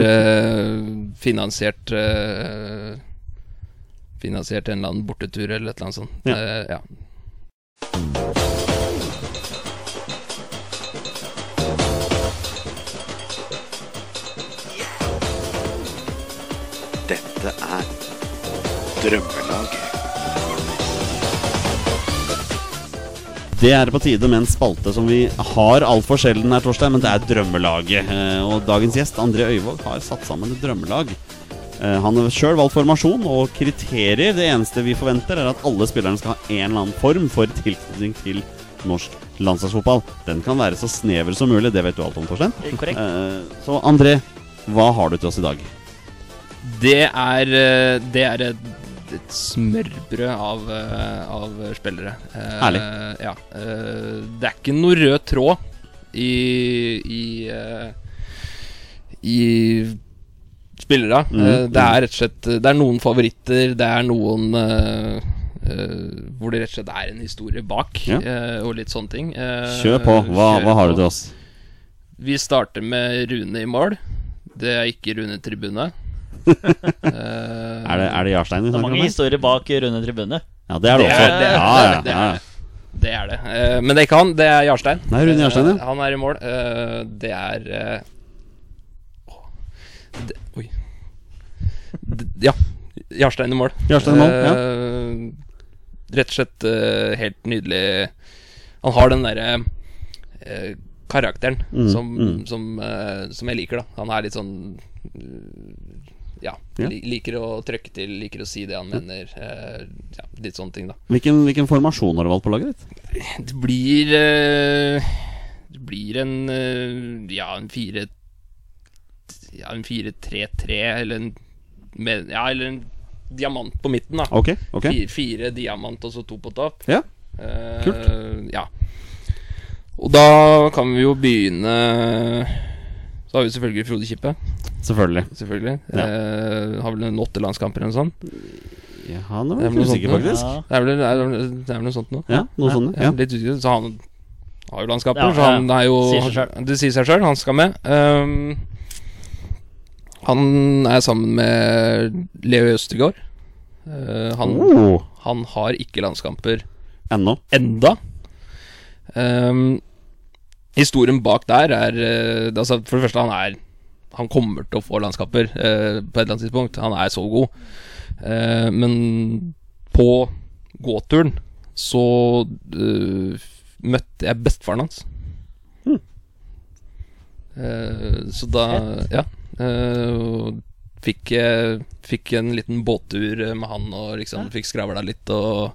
[1.23, 1.93] finansiert
[4.23, 6.11] Finansiert en eller annen bortetur eller et eller annet sånt.
[6.27, 6.79] Ja.
[6.79, 8.52] Ja.
[19.03, 19.79] Drømmelaget.
[23.63, 27.03] Det er på tide med en spalte som vi har altfor sjelden her, Torstein, men
[27.05, 28.09] det er Drømmelaget.
[28.11, 31.13] Eh, Og dagens gjest, André Øyvåg, har satt sammen et drømmelag.
[31.81, 34.35] Eh, Han har sjøl valgt formasjon og kriterier.
[34.35, 37.47] Det eneste vi forventer, er at alle spillerne skal ha en eller annen form for
[37.63, 38.43] tilknytning til
[38.85, 40.03] norsk landslagsfotball.
[40.27, 42.53] Den kan være så snever som mulig, det vet du alt om, Torstein.
[42.77, 42.99] Korrekt.
[42.99, 44.21] Eh, Så André,
[44.67, 45.59] hva har du til oss i dag?
[46.83, 47.45] Det er
[48.13, 48.57] Det er et,
[49.19, 52.15] et smørbrød av, eh, av spillere.
[52.35, 52.83] Eh, Herlig.
[53.23, 53.35] Ja.
[53.55, 55.69] eh, Det er ikke noe rød tråd
[56.15, 56.31] i
[57.09, 57.51] I,
[59.23, 59.39] i
[60.83, 61.25] spillere.
[61.31, 61.95] Mm, Eh, Det mm.
[61.95, 64.51] er rett og slett Det er noen favoritter, det er noen
[65.63, 68.17] Uh, hvor det rett og slett er en historie bak, Ja.
[68.19, 69.29] uh, og litt sånne ting.
[69.37, 70.17] Uh, Kjør på.
[70.27, 71.21] Hva, kjør hva har du til oss?
[72.19, 73.95] Vi starter med Rune i mål.
[74.59, 75.93] Det er ikke Rune Tribune.
[77.83, 79.07] Eh, Er det, er det Jarstein vi Det er snakker mange om?
[79.11, 80.41] historier bak Rune Tribune.
[80.71, 81.23] Ja, det er det Det også.
[81.23, 82.39] er- det er- Ja, ja, det er- ja.
[83.03, 83.39] Det er det.
[83.49, 85.01] Eh, men det er ikke han, det er Jarstein.
[85.11, 85.75] Nei, Rune Jarstein, ja.
[85.75, 86.37] Eh, han er i mål.
[86.43, 88.01] Eh, det er eh,
[90.29, 90.69] det, Oi.
[92.05, 92.53] D ja.
[93.11, 93.73] Jarstein i mål.
[93.89, 94.53] Jarstein i mål, ja.
[94.53, 98.09] Eh, rett og slett eh, helt nydelig
[98.85, 99.65] Han har den derre
[100.45, 100.75] eh,
[101.09, 102.47] karakteren Mm, som, mm.
[102.49, 103.85] Som, eh, som jeg liker, da.
[103.97, 104.79] Han er litt sånn
[105.15, 106.13] eh,
[106.43, 106.57] Ja.
[106.81, 106.89] Ja.
[106.91, 109.29] Liker å trøkke til, liker å si det han mener.
[109.39, 109.85] eh,
[110.19, 110.97] ja, litt sånne ting, da.
[111.13, 113.45] Hvilken, hvilken formasjon har du valgt på laget ditt?
[113.47, 115.13] Det blir eh,
[115.71, 118.07] Det blir en eh, Ja, en 4
[119.53, 121.33] Ja, en 4-3-3 eller en
[122.33, 122.81] Ja, eller en
[123.33, 124.27] diamant på midten, da.
[124.31, 126.83] Ok, ok Fire, fire diamant og så to på topp.
[126.91, 126.99] Ja,
[127.85, 128.03] kult.
[128.03, 128.51] Kult.
[128.53, 128.67] Ja.
[130.03, 131.77] Og da kan vi jo begynne
[133.31, 134.35] Så har vi selvfølgelig Frode Kippe.
[134.87, 135.25] Selvfølgelig.
[135.39, 135.75] Selvfølgelig.
[135.95, 136.05] Ja.
[136.07, 138.33] Eh, har vel noen åtte landskamper eller noe sånt.
[139.11, 140.43] Ja, nå er jeg usikker, faktisk.
[140.47, 140.63] Ja.
[140.69, 141.33] Det er vel, det er vel,
[141.67, 142.21] det er vel noe sånt nå.
[142.31, 143.15] Ja, noe sånt, Ja, ja.
[143.19, 143.57] Litt usikker.
[143.65, 143.89] Så han
[144.73, 146.53] har jo landskamper, Ja, så han er jo Sier.
[146.69, 147.75] Det sier seg sjøl, han skal med.
[147.83, 148.55] Um,
[150.29, 153.19] han er sammen med Leo Østegård.
[153.89, 156.63] Uh, han, Oh, han har ikke landskamper
[157.11, 157.35] ennå.
[157.53, 157.97] enda.
[159.17, 159.81] Um,
[160.79, 163.59] historien bak der er uh, altså For det første, han er
[164.19, 166.77] Han kommer til å få landskaper eh, på et eller annet tidspunkt.
[166.83, 167.49] Han er så god.
[168.23, 169.55] Eh, men
[169.97, 170.09] på
[170.83, 171.35] gåturen
[171.79, 172.03] så
[172.77, 173.41] eh,
[173.83, 175.03] møtte jeg bestefaren hans.
[177.57, 178.67] Eh, så da
[179.13, 179.25] Ja.
[179.61, 180.53] eh,
[181.05, 181.33] fikk,
[182.07, 185.73] fikk en liten båttur med han og liksom fikk skravla litt og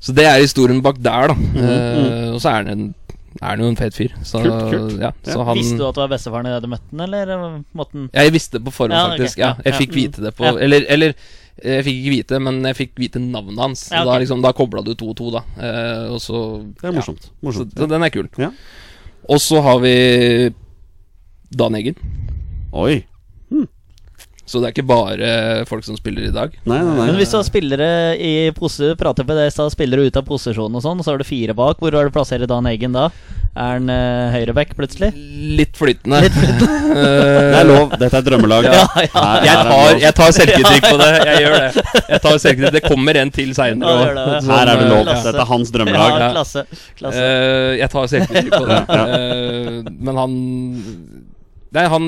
[0.00, 1.34] Så det er historien bak der, da.
[1.56, 2.94] Eh, og så er han en
[3.40, 4.12] er han jo en fet fyr.
[4.24, 4.94] Så, Kult, kult.
[5.00, 7.32] Ja, så han Visste du at det var bestefaren idet du møtte den, eller
[7.76, 9.38] måtte Ja, Jeg visste det på forhånd, Ja, faktisk.
[9.38, 10.54] Ja, ja, jeg ja, fikk vite det på Ja.
[10.66, 11.14] Eller, eller
[11.64, 13.86] jeg fikk ikke vite, men jeg fikk vite navnet hans.
[13.90, 14.10] Ja, Så.
[14.10, 15.40] Da, liksom, da kobla du to og to, da.
[15.56, 16.42] Eh, og så
[16.82, 17.22] Det er morsomt.
[17.24, 17.72] Ja, så, morsomt.
[17.78, 18.28] så den er kul.
[18.36, 18.50] Ja.
[19.32, 19.94] Og så har vi
[21.56, 21.96] Dan Eggen.
[22.76, 23.06] Oi.
[24.46, 25.30] Så det er ikke bare
[25.66, 26.52] folk som spiller i dag.
[26.70, 27.06] Nei, nei, nei.
[27.08, 30.70] Men hvis du har spillere i pose, prater på det så spillere ut av posisjon
[30.78, 33.08] og sånn, så har du fire bak, hvor har du plassert Dan Eggen da?
[33.56, 35.08] Er han uh, høyreback plutselig?
[35.58, 36.20] Litt flytende.
[36.96, 37.94] Det er lov.
[37.98, 38.66] Dette er drømmelag.
[38.68, 39.08] Ja, ja.
[39.16, 41.08] Her- Jeg tar, jeg tar selvkritikk på det.
[41.26, 41.84] Jeg gjør det.
[42.12, 44.20] Jeg tar selvkritikk Det kommer en til seinere òg.
[44.20, 45.02] Ja, Her er det lov.
[45.08, 45.24] Klasse.
[45.30, 46.18] Dette er hans drømmelag.
[46.20, 46.64] Ja, klasse.
[47.00, 47.24] klasse.
[47.24, 48.82] Uh, jeg tar selvkritikk på det.
[48.92, 50.36] Uh, men han
[51.76, 52.04] Nei, han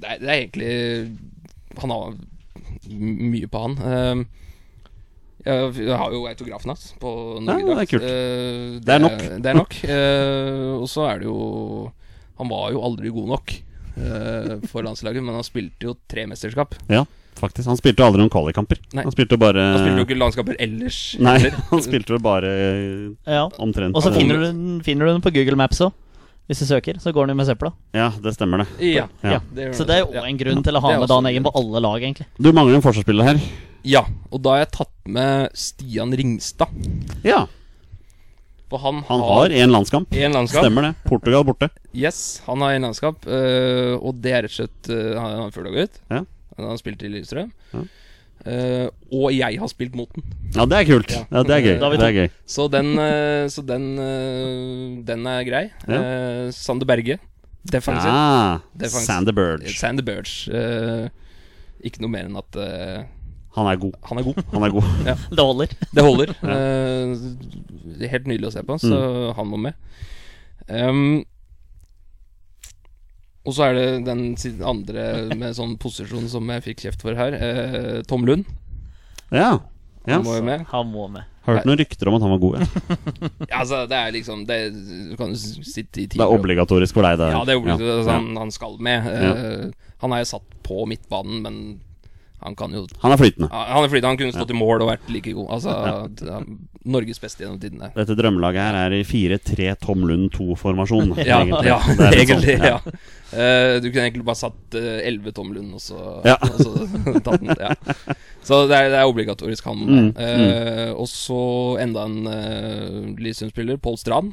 [0.00, 2.14] det er, det er egentlig Han har
[2.90, 3.74] mye på han.
[3.84, 4.22] Eh,
[5.46, 8.08] jeg, jeg har jo autografen hans på Norge Ja, det er kult.
[8.08, 9.22] Eh, Det er nok.
[9.44, 9.76] Det er nok.
[9.88, 11.38] Eh, og så er det jo
[12.40, 13.54] Han var jo aldri god nok
[14.00, 16.76] eh, for landslaget, men han spilte jo tre mesterskap.
[16.92, 17.02] Ja,
[17.40, 17.68] faktisk.
[17.68, 18.80] Han spilte aldri noen kvalikkamper.
[18.96, 21.00] Han spilte bare Han spilte jo ikke landskaper ellers.
[21.20, 21.38] Nei,
[21.72, 22.52] han spilte jo bare
[23.28, 23.46] Ja.
[23.60, 24.44] omtrent Og så eh, finner
[24.84, 25.92] finner du den på Google Maps òg.
[26.50, 27.68] Hvis du søker, så går han jo med søpla.
[27.94, 28.88] Ja, det stemmer, det.
[28.90, 29.36] Ja, Ja.
[29.54, 31.44] det gjør Så det er jo en grunn til å ha med Dan en Eggen
[31.46, 32.26] på alle lag, egentlig.
[32.42, 33.38] Du mangler en forsvarsspiller her.
[33.86, 36.74] Ja, og da har jeg tatt med Stian Ringstad.
[37.22, 37.46] Ja,
[38.70, 40.12] For han, han har én landskamp.
[40.14, 40.62] En landskamp.
[40.66, 40.90] Stemmer det.
[41.06, 41.70] Portugal borte.
[41.94, 45.50] Yes, han har én landskamp, øh, og det er rett og slett øh, Han er
[45.54, 45.98] før ut.
[46.10, 46.20] Ja.
[46.56, 47.50] Han har spilt i Lillestrøm.
[47.74, 47.86] Ja.
[48.48, 50.24] Eh, og jeg har spilt mot den.
[50.54, 51.12] Ja, det er kult.
[51.12, 51.24] Ja.
[51.30, 51.74] Ja, det er gøy.
[51.98, 52.28] Det er gøy.
[52.48, 55.64] Så den, uh, så den, uh, den er grei.
[55.86, 56.00] Ja.
[56.00, 57.18] Eh, Sander Berge.
[57.70, 58.08] Defensive.
[58.08, 59.74] Ah, er Sander Burge.
[59.76, 60.06] Sander
[60.48, 61.08] eh,
[61.84, 62.56] ikke noe mer enn at
[63.56, 63.98] Han er god.
[64.08, 64.38] han er god.
[64.54, 64.88] Han er god.
[65.36, 65.74] Det holder.
[65.92, 66.32] Det holder.
[66.40, 69.34] Eh, helt nydelig å se på, så Mm.
[69.36, 69.74] han må med.
[70.70, 71.24] Ehm,
[73.46, 74.24] og så er det den
[74.66, 75.04] andre
[75.38, 77.32] med sånn posisjon som jeg fikk kjeft for her.
[77.32, 78.44] eh, Tom Lund.
[79.32, 79.58] Ja.
[80.06, 80.16] ja.
[80.18, 80.64] Han må jo med.
[80.72, 81.24] Han må med.
[81.46, 82.58] Hørt noen rykter om at han var god.
[82.60, 82.66] Ja.
[83.50, 84.58] Ja, altså, det er liksom det,
[85.10, 87.16] Du kan jo sitte i Det er obligatorisk for deg.
[87.18, 87.30] Det.
[87.32, 87.94] Ja, det er obligatorisk.
[88.02, 88.18] Altså, Ja.
[88.20, 89.08] han, han skal med.
[89.08, 91.56] Eh, Han er jo satt på midtbanen, men
[92.40, 93.48] han kan jo Han er flytende.
[93.52, 94.08] Han er flytende.
[94.08, 95.48] han kunne stått i mål og vært like god.
[95.56, 95.74] Altså
[96.24, 96.38] ja,
[96.90, 97.90] Norges beste gjennom tidene.
[97.92, 101.12] Dette drømmelaget her er i 4-3 Tom Lund 2-formasjon.
[101.30, 102.70] Ja, ja Det er litt sånn, egentlig.
[102.72, 102.78] Ja.
[103.30, 106.38] Uh, du kunne egentlig bare satt uh, 11 Tom Lund, og så, Ja.
[106.40, 107.52] og så tatt den.
[107.60, 107.74] Ja.
[108.42, 109.84] Så det er, det er obligatorisk han.
[109.84, 111.36] Mm, Eh, og så
[111.84, 114.32] enda en uh, Lysum-spiller, Pål Strand.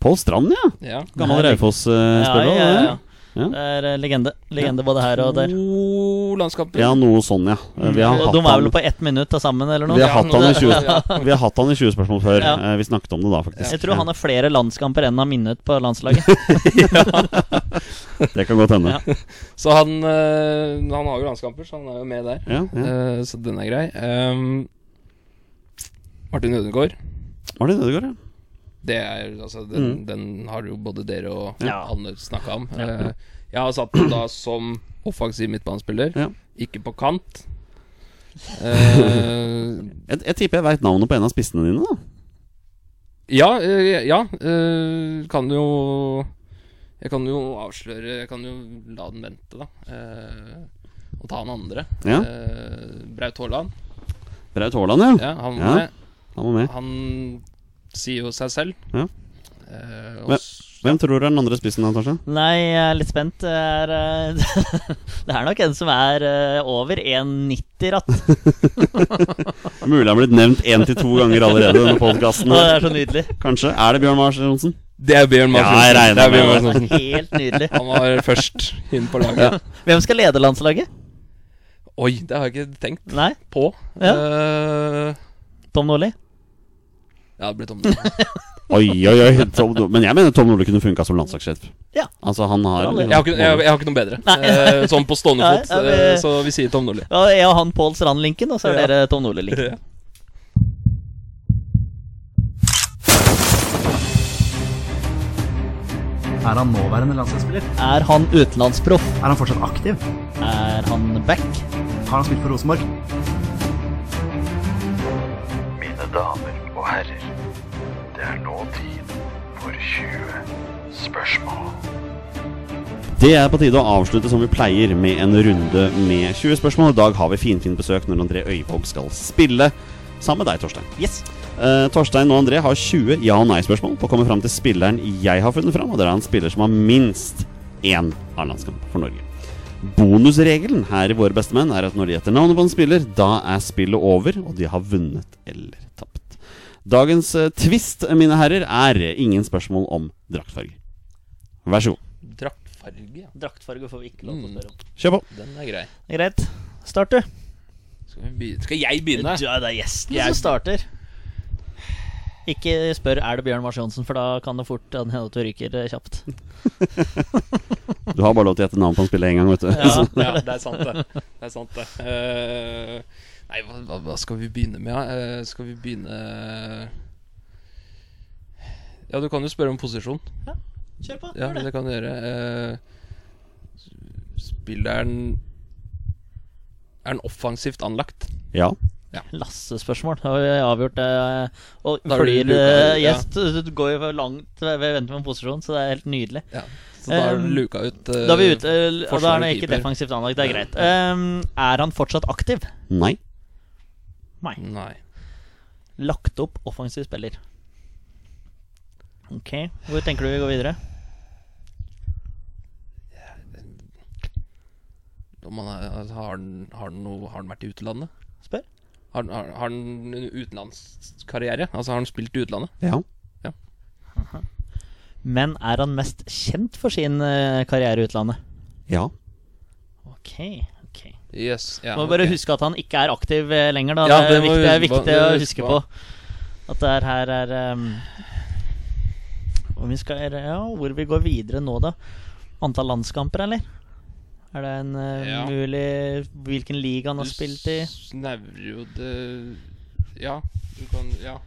[0.00, 0.70] Pål Strand, ja.
[0.94, 1.02] Ja.
[1.18, 2.54] Gammel Raufoss-spiller.
[2.54, 2.98] ja, ja, ja.
[3.38, 3.46] Ja.
[3.46, 4.32] Det er eh, legende.
[4.50, 5.52] Legende både her og der.
[5.54, 6.80] To landskamper.
[6.82, 7.54] Ja, noe sånn, ja.
[7.78, 9.94] Vi har hatt de er vel på ett minutt til sammen, eller noe?
[9.98, 12.38] vi har, Ja, hatt han i 20, vi har hatt han i 20 spørsmål før.
[12.42, 12.54] Ja.
[12.70, 13.70] Eh, Vi snakket om det da, faktisk.
[13.76, 16.24] Jeg tror han har flere landskamper enn han har minnet på landslaget.
[18.34, 18.90] Det kan godt hende.
[18.98, 19.14] Ja.
[19.56, 22.38] Så han, eh, han har jo landskamper, så han er jo med der.
[22.50, 22.82] Ja, ja.
[22.90, 23.84] Eh, så den er grei.
[23.96, 24.66] Um,
[26.32, 26.92] Martin Ødegaard.
[27.58, 28.14] Martin Ødegaard, ja.
[28.84, 30.06] Det er, altså, den, Mm.
[30.06, 31.82] den har jo både dere og Ja.
[31.92, 32.68] Anne snakka om.
[32.76, 32.86] Ja.
[32.88, 33.12] Eh,
[33.52, 36.28] jeg har satt den da som offensiv midtbanespiller, Ja.
[36.58, 37.46] ikke på kant.
[38.62, 41.96] Eh, Jeg, jeg tipper jeg veit navnet på en av spissene dine, da.
[43.28, 44.20] ja, eh, ja.
[45.28, 46.24] kan jo
[47.02, 48.54] Jeg kan jo avsløre Jeg kan jo
[48.96, 49.66] la den vente, da.
[51.20, 51.84] Og ta han andre.
[52.04, 52.20] Ja.
[53.16, 53.70] Braut Haaland.
[54.54, 55.12] Braut Haaland, ja.
[55.20, 55.74] Ja, han, Ja.
[55.74, 55.90] med.
[56.36, 56.68] Han var med.
[56.70, 57.42] han
[57.96, 58.90] sier jo seg selv.
[58.94, 59.06] Ja.
[59.70, 60.38] Eh, og
[60.80, 61.84] Hvem tror du er den andre spissen,
[62.32, 63.34] Nei, jeg er litt spent.
[63.42, 64.54] Det er, eh,
[65.28, 68.08] det er nok en som er eh, over 1,90 ratt.
[69.90, 72.54] Mulig han er blitt nevnt én til to ganger allerede denne podkasten.
[72.54, 73.26] Det er så nydelig.
[73.42, 73.74] Kanskje.
[73.76, 74.72] Er det Bjørn Mars Johnsen?
[74.96, 76.00] Det er Bjørn Mars Ja, jeg Johnsen.
[76.00, 76.64] regner Det er Bjørn Mars.
[76.64, 76.88] Johnsen.
[77.04, 77.70] Helt nydelig.
[77.76, 79.68] Han var først inn på laget.
[79.84, 80.96] Hvem skal lede landslaget?
[82.00, 83.68] Oi, det har jeg ikke tenkt Nei, på.
[84.00, 84.16] Ja.
[84.16, 86.14] Uh, Tom Nordli?
[87.40, 87.80] Ja, det blir Tom.
[87.82, 88.26] Nordli.
[88.76, 89.44] Oi, oi, oi.
[89.50, 91.64] Tom, men jeg mener Tom Nordli kunne funka som landslagssjef.
[91.96, 92.04] Ja.
[92.22, 94.20] Altså, han har jeg, har ikke, jeg, jeg har ikke noe bedre.
[94.36, 95.72] Eh, sånn på stående Nei, fot.
[95.74, 97.02] ja, vi- eh, så vi sier Tom Nordli.
[97.10, 98.86] Ja, jeg og han Pål Strand-linken, og så er Ja.
[98.86, 99.72] dere Tom Nordli-linken.
[99.80, 99.86] Ja.
[106.40, 107.64] Er han nåværende landslagsspiller?
[107.84, 109.04] Er han utenlandsproff?
[109.20, 110.06] Er han fortsatt aktiv?
[110.40, 111.42] Er han back?
[112.08, 112.80] Har han spilt for Rosenborg?
[115.82, 117.24] Mine damer og herrer,
[118.16, 119.14] det er nå tid
[119.60, 121.66] for 20 spørsmål.
[123.20, 126.94] Det er på tide å avslutte som vi pleier, med en runde med 20 spørsmål.
[126.94, 129.68] I dag har vi finfint besøk når André Øyvåg skal spille
[130.24, 130.88] sammen med deg, Torstein.
[131.02, 131.20] Yes.
[131.60, 135.02] Uh, Torstein og André har 20 ja- og nei-spørsmål på å komme fram til spilleren
[135.20, 135.92] jeg har funnet fram.
[135.92, 137.44] Og det er en spiller som har minst
[137.84, 138.08] én
[138.40, 139.20] A-landskamp for Norge.
[139.96, 143.30] Bonusregelen her i Våre bestemenn er at når de gjetter navnet på en spiller, da
[143.48, 146.19] er spillet over, og de har vunnet eller tapt.
[146.88, 150.72] Dagens eh, twist, mine herrer, er ingen spørsmål om draktfarge.
[151.68, 152.06] Vær så god.
[152.40, 153.28] Draktfarge, ja.
[153.36, 154.86] Draktfarge får vi ikke lov til å spørre om.
[154.96, 155.20] Kjør på.
[155.36, 155.84] Den er grei.
[156.08, 156.46] Greit.
[156.88, 157.20] Start, du.
[158.10, 158.32] Skal.
[158.64, 159.36] Skal jeg begynne?
[159.38, 160.86] Ja, det er gjesten Jeg- som starter.
[162.48, 165.42] Ikke spør er det Bjørn Mars Johnsen, for da kan det fort hende at du
[165.44, 166.22] ryker eh, kjapt.
[168.16, 169.68] Du har bare lov til å gjette navn på en spiller én gang, vet du.
[169.70, 170.02] Ja.
[170.18, 171.04] Ja, det er sant, det.
[171.14, 171.84] Det er sant, det.
[172.02, 173.02] Eh,
[173.50, 174.94] nei, hva, hva, hva skal vi begynne med?
[174.94, 175.02] da?
[175.40, 176.18] Eh, skal vi begynne
[179.10, 180.20] Ja, du kan jo spørre om posisjon.
[180.46, 180.54] Ja,
[181.02, 181.30] Kjør på.
[181.40, 181.64] Ja, det.
[181.66, 182.12] det kan du gjøre.
[182.30, 182.72] Eh,
[184.40, 185.14] spilleren
[187.04, 188.28] Er den offensivt anlagt?
[188.54, 188.70] ja.
[189.34, 190.20] Lasse-spørsmål.
[190.22, 191.06] Da har vi avgjort det.
[191.82, 193.14] Og Da har du fordi luka ja.
[193.16, 196.42] gjest går jo langt ved å vente med en posisjon, så det er helt nydelig.
[196.54, 196.62] Ja.
[197.00, 198.68] Så da har du Um, luka ut uh, Da er vi ute.
[198.68, 200.36] uh, Og da er han ikke defensivt anlagt.
[200.38, 200.76] Det er greit.
[200.78, 202.62] Um, er han fortsatt aktiv?
[202.92, 203.16] Nei.
[204.44, 204.54] Nei.
[204.58, 204.94] Nei.
[206.00, 207.36] Lagt opp offensiv spiller.
[209.30, 209.50] Ok,
[209.86, 210.72] hvor tenker du vi går videre?
[215.46, 218.10] Om han er, altså, har, han, har, han noe, har han vært i utlandet?
[218.44, 218.64] Spør.
[219.14, 219.78] Har, han- har, har han
[220.14, 221.66] en utenlandskarriere?
[221.72, 222.70] Altså Har han spilt i utlandet?
[222.84, 223.00] Ja.
[225.22, 228.38] Men er han mest kjent for sin eh, karriere i utlandet?
[228.90, 229.06] Ja.
[230.08, 230.36] Ok
[231.32, 231.80] Yes.
[231.84, 234.06] Ja, Må bare huske at han ikke er aktiv eh, lenger, da.
[234.10, 235.76] Ja, det, er viktig, er viktig å huske på.
[236.70, 237.84] At det er her er um,
[239.80, 241.94] Om vi skal Ja, hvor vi går videre nå, da?
[242.62, 243.62] Antall landskamper, eller?
[244.54, 245.42] Er det en uh, Ja.
[245.46, 247.80] mulig Hvilken liga han har Du spilt i?
[247.86, 249.14] snevrer jo det
[250.20, 250.40] Ja,
[250.78, 251.38] du kan Ja.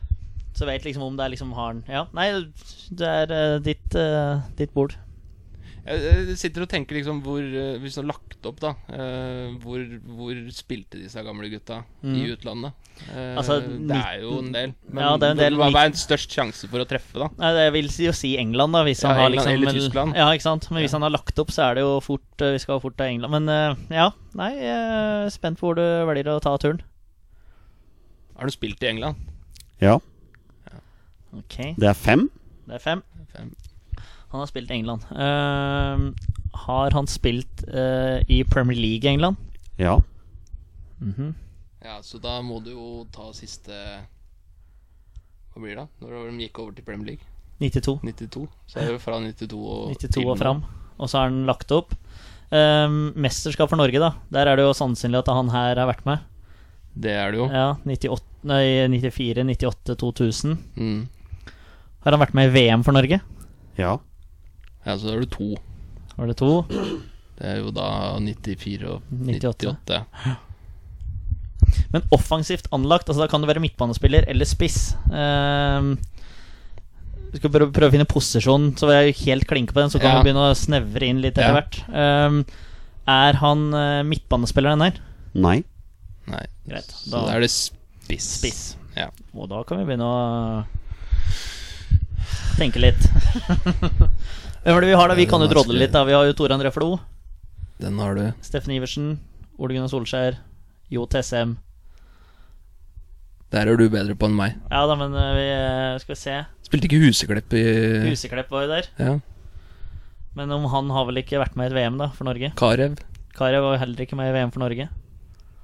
[0.53, 2.29] Så vet liksom om det er liksom har han Ja, nei,
[2.91, 4.95] det er uh, ditt, uh, ditt bord.
[5.83, 9.81] Jeg, sitter og tenker liksom hvor eh, Hvis du har lagt opp, da eh, hvor,
[10.15, 12.37] hvor spilte disse gamle gutta i Mm.
[12.37, 12.71] utlandet?
[13.11, 13.57] Eh, Altså,
[13.89, 14.73] det er jo en del.
[14.87, 15.57] Men Ja, det er en del.
[15.59, 17.27] hva, hva er en størst sjanse for å treffe, da?
[17.37, 18.83] Nei, Jeg vil si- jo si England, da.
[18.87, 20.15] Hvis Ja, han har England liksom eller Tyskland.
[20.15, 20.71] Ja, ikke sant?
[20.71, 20.95] Men hvis Ja.
[20.99, 23.31] han har lagt opp, så er det jo fort Vi skal jo fort til England.
[23.31, 26.79] Men ja, nei, jeg er spent på hvor du velger å ta turen.
[28.37, 29.15] Har du spilt i England?
[29.81, 29.99] Ja.
[31.35, 32.29] Ok, Det er fem.
[32.67, 33.03] det er fem.
[33.35, 33.51] Fem.
[34.33, 35.05] Han har spilt i England.
[35.13, 36.09] Uh,
[36.65, 39.37] har han spilt uh, i Premier League i England?
[39.77, 39.99] Ja.
[40.99, 41.35] Mhm.
[41.83, 43.75] Ja, så da må du jo ta siste
[45.51, 45.83] Hva blir det?
[45.83, 45.87] da?
[46.01, 47.25] Når de gikk over til Premier League?
[47.59, 47.99] 92.
[48.01, 48.47] 92.
[48.71, 50.63] Så er det fra 92 og 92 og fram.
[50.97, 51.93] Og så har han lagt opp.
[52.53, 54.13] Um, mesterskap for Norge, da.
[54.33, 56.23] Der er det jo sannsynlig at han her har vært med.
[56.93, 57.47] Det er det jo.
[57.49, 58.63] Ja, 98, nei,
[58.93, 60.57] 94, 98, 2000.
[60.77, 60.99] Mm.
[62.05, 63.21] Har han vært med i VM for Norge?
[63.79, 63.95] Ja.
[64.85, 65.49] Ja, så da er det to.
[66.17, 66.49] Var det to?
[67.39, 67.87] Det er jo da
[68.21, 69.75] 94 og 98.
[69.87, 70.01] 98.
[71.93, 74.93] Men offensivt anlagt, altså da kan du være midtbanespiller eller spiss.
[75.09, 75.95] Uh,
[77.33, 79.89] vi skal prøve, prøve å finne posisjon, så vi jeg helt klinke på den.
[79.93, 80.19] Så kan Ja.
[80.21, 81.55] vi begynne å snevre inn litt etter Ja.
[81.57, 81.79] hvert.
[81.89, 82.43] Uh,
[83.09, 84.99] er han uh, midtbanespiller, den her?
[85.33, 85.63] Nei.
[86.29, 86.45] Nei.
[86.69, 86.91] Greit.
[86.93, 88.27] Så Da, da er det spiss.
[88.39, 88.61] spiss.
[88.95, 89.09] Ja.
[89.33, 90.65] Og da kan vi begynne å
[92.59, 93.01] tenke litt.
[94.63, 95.15] Hvem er det vi har da?
[95.19, 95.91] Vi kan jo drodle litt.
[95.91, 96.95] da Vi har jo Tore André Flo,
[97.83, 98.23] Den har du.
[98.41, 99.17] Steffen Iversen,
[99.59, 100.37] Ole Gunnar Solskjær,
[100.93, 101.57] Jo TSM.
[103.53, 104.55] Der er du bedre på enn meg.
[104.71, 106.37] Ja da, men eh, vi eh, Skal vi se.
[106.65, 107.63] Spilte ikke Huseklepp i
[108.07, 108.87] Huseklepp var jo der.
[108.97, 109.17] Ja.
[110.33, 112.53] Men om han har vel ikke vært med i et VM da for Norge?
[112.57, 112.95] Karev.
[113.37, 114.87] Karev var heller ikke med i VM for Norge.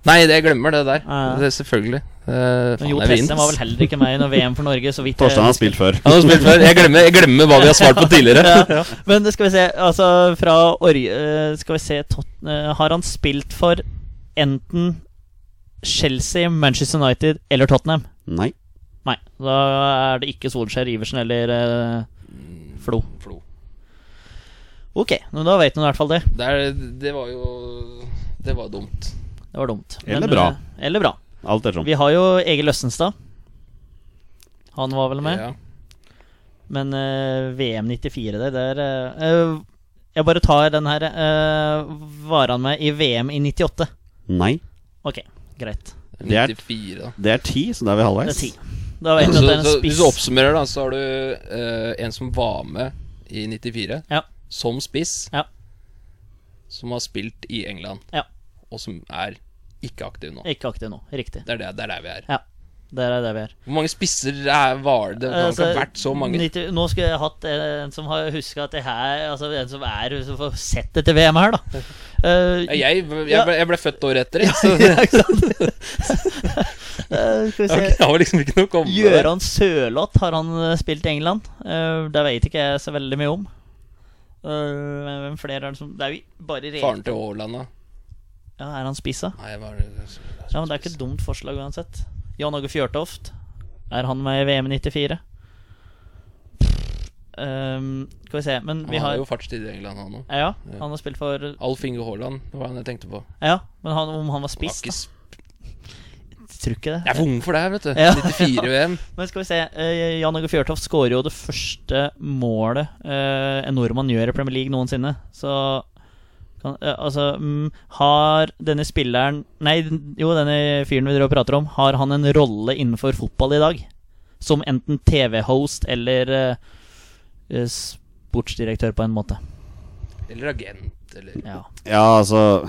[0.08, 1.02] Nei, det jeg glemmer det der.
[1.08, 1.22] Ja.
[1.39, 2.04] Det er selvfølgelig.
[2.30, 5.04] Eh, Men Jo Tessem var vel heller ikke med i noe VM for Norge, så
[5.06, 5.98] vidt Torstein har spilt før.
[6.04, 6.64] Han har spilt før.
[6.66, 8.56] Jeg glemmer, jeg glemmer hva vi har svart på tidligere.
[8.78, 8.84] ja.
[9.10, 10.10] Men det skal vi se, altså
[10.40, 10.56] fra
[10.86, 13.82] Orje eh, Skal vi se Tot eh, Har han spilt for
[14.40, 14.98] enten
[15.84, 18.06] Chelsea, Manchester United eller Tottenham?
[18.28, 18.52] Nei.
[19.08, 19.16] Nei.
[19.40, 19.60] Da
[20.14, 22.02] er det ikke Solskjær, Iversen eller uh,
[22.84, 23.00] Flo.
[23.24, 23.40] Flo.
[25.00, 26.20] Ok, men da vet du i hvert fall det.
[26.36, 28.04] Det, er, det var jo
[28.44, 29.10] Det var dumt.
[29.50, 29.98] Det var dumt.
[30.04, 30.46] Eller Men, bra.
[30.78, 31.16] Eller bra.
[31.44, 31.86] Alt ettersom.
[31.86, 33.14] Vi har jo Egil Østenstad.
[34.76, 35.40] Han var vel med.
[35.40, 35.54] Ja.
[36.70, 39.54] Men uh, VM 94 der, der eh, eh,
[40.20, 41.06] Jeg bare tar den her.
[41.10, 41.96] Uh,
[42.30, 43.88] var han med i VM i 98?
[44.30, 44.60] Nei.
[45.08, 45.22] Ok,
[45.58, 45.96] greit.
[46.20, 47.12] Det er- 94, da.
[47.18, 48.36] Det er ti, så da er vi Det halvveis.
[48.36, 48.52] er ti.
[49.00, 49.82] Da vet Så, at det er en så spiss.
[49.86, 52.92] hvis du oppsummerer, da, så har du eh, en som var med
[53.32, 54.22] i 94, Ja.
[54.50, 55.44] som spiss, Ja.
[56.68, 58.24] som har spilt i England, Ja.
[58.70, 59.38] og som er
[59.86, 60.44] ikke aktiv nå.
[60.50, 61.02] Ikke aktiv nå.
[61.16, 61.46] Riktig.
[61.48, 62.26] Det er, det, det er der vi er.
[62.30, 62.40] Ja.
[62.90, 63.52] Det er der vi er.
[63.68, 65.20] Hvor mange spisser er, var det?
[65.22, 66.40] Det har Altså, ikke vært så mange.
[66.42, 69.84] 90, nå skulle jeg hatt en som har huska at det her Altså en som
[69.86, 71.84] er Som får sett dette VM her, da.
[72.20, 75.46] Uh, Jeg, jeg, ble, jeg ble født året etter, så ja, ikke sant?
[77.14, 79.40] uh, skal vi se jeg har liksom ikke noe å komme Gjøran.
[79.46, 81.48] Sørloth har han eh, spilt i England.
[81.64, 83.46] Uh, det vet ikke jeg så veldig mye om.
[84.44, 84.52] Uh,
[85.30, 86.20] hvem flere er det som Det er jo
[86.52, 87.64] bare re- Faren til Haaland, da.
[88.60, 89.32] Ja, Er han spissa?
[89.39, 92.03] Nei, var Ja, men Det er ikke et dumt forslag uansett.
[92.39, 93.32] Jan Åge Fjørtoft.
[93.91, 95.20] Er han med i VM i 94?
[97.39, 100.26] Ehm, skal vi se Men vi Han har jo fartstid i England, han òg.
[100.28, 103.24] Ja, han har spilt for Alf Inge Haaland, det var han jeg tenkte på.
[103.41, 105.16] Ja, men han, om han var Han spiss, da?
[106.39, 107.03] Jeg Tror ikke det.
[107.05, 107.89] Jeg er for ung for det vet du.
[107.95, 108.10] Ja.
[108.12, 108.95] 94-VM.
[109.16, 113.78] Men skal vi se Uh, Jan Åge Fjørtoft skårer jo det første målet uh, en
[113.78, 115.14] nordmann gjør i Premier League noensinne.
[115.32, 115.47] Så
[116.62, 119.78] kan, eh, Altså mm, Har denne spilleren Nei,
[120.20, 123.62] jo, denne fyren vi driver og prater om, har han en rolle innenfor fotball i
[123.64, 123.82] dag?
[124.43, 129.39] Som enten TV-host eller eh, sportsdirektør, på en måte.
[130.30, 131.64] Eller agent, eller Ja.
[131.84, 132.64] Ja, altså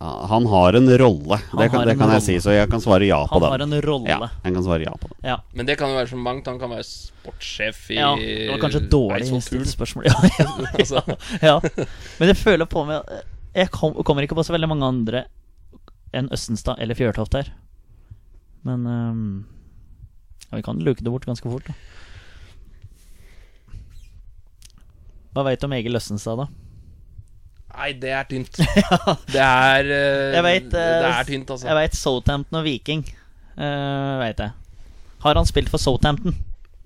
[0.00, 1.38] Han har en rolle.
[1.50, 2.20] Han Det kan, det kan jeg rolle.
[2.20, 3.50] si, så jeg kan svare ja på Han den.
[3.50, 4.08] har en rolle.
[4.10, 5.16] Ja, jeg kan svare ja på den.
[5.24, 5.36] Ja.
[5.56, 6.46] Men det kan jo være så mangt.
[6.50, 10.04] Han kan være sportssjef i ja, det var kanskje et dårlig spørsmål.
[10.04, 11.02] Ja, ja, Altså.
[11.42, 11.56] ja.
[12.20, 13.08] Men jeg føler på meg
[13.56, 15.24] Jeg kom, kommer ikke på så veldig mange andre
[16.12, 17.48] enn Østenstad eller Fjørtoft her.
[18.68, 19.46] Men um,
[20.50, 21.74] ja, vi kan luke det bort ganske fort, da.
[25.32, 26.46] Hva veit du om Egil Østenstad, da?
[27.76, 28.56] Nei, det er tynt.
[29.34, 31.68] Det er uh, Jeg vet, Det eh, er tynt, altså.
[31.68, 33.04] Jeg veit Southampton og Viking.
[33.56, 34.50] Uh, vet jeg.
[35.24, 36.36] Har han spilt for Southampton?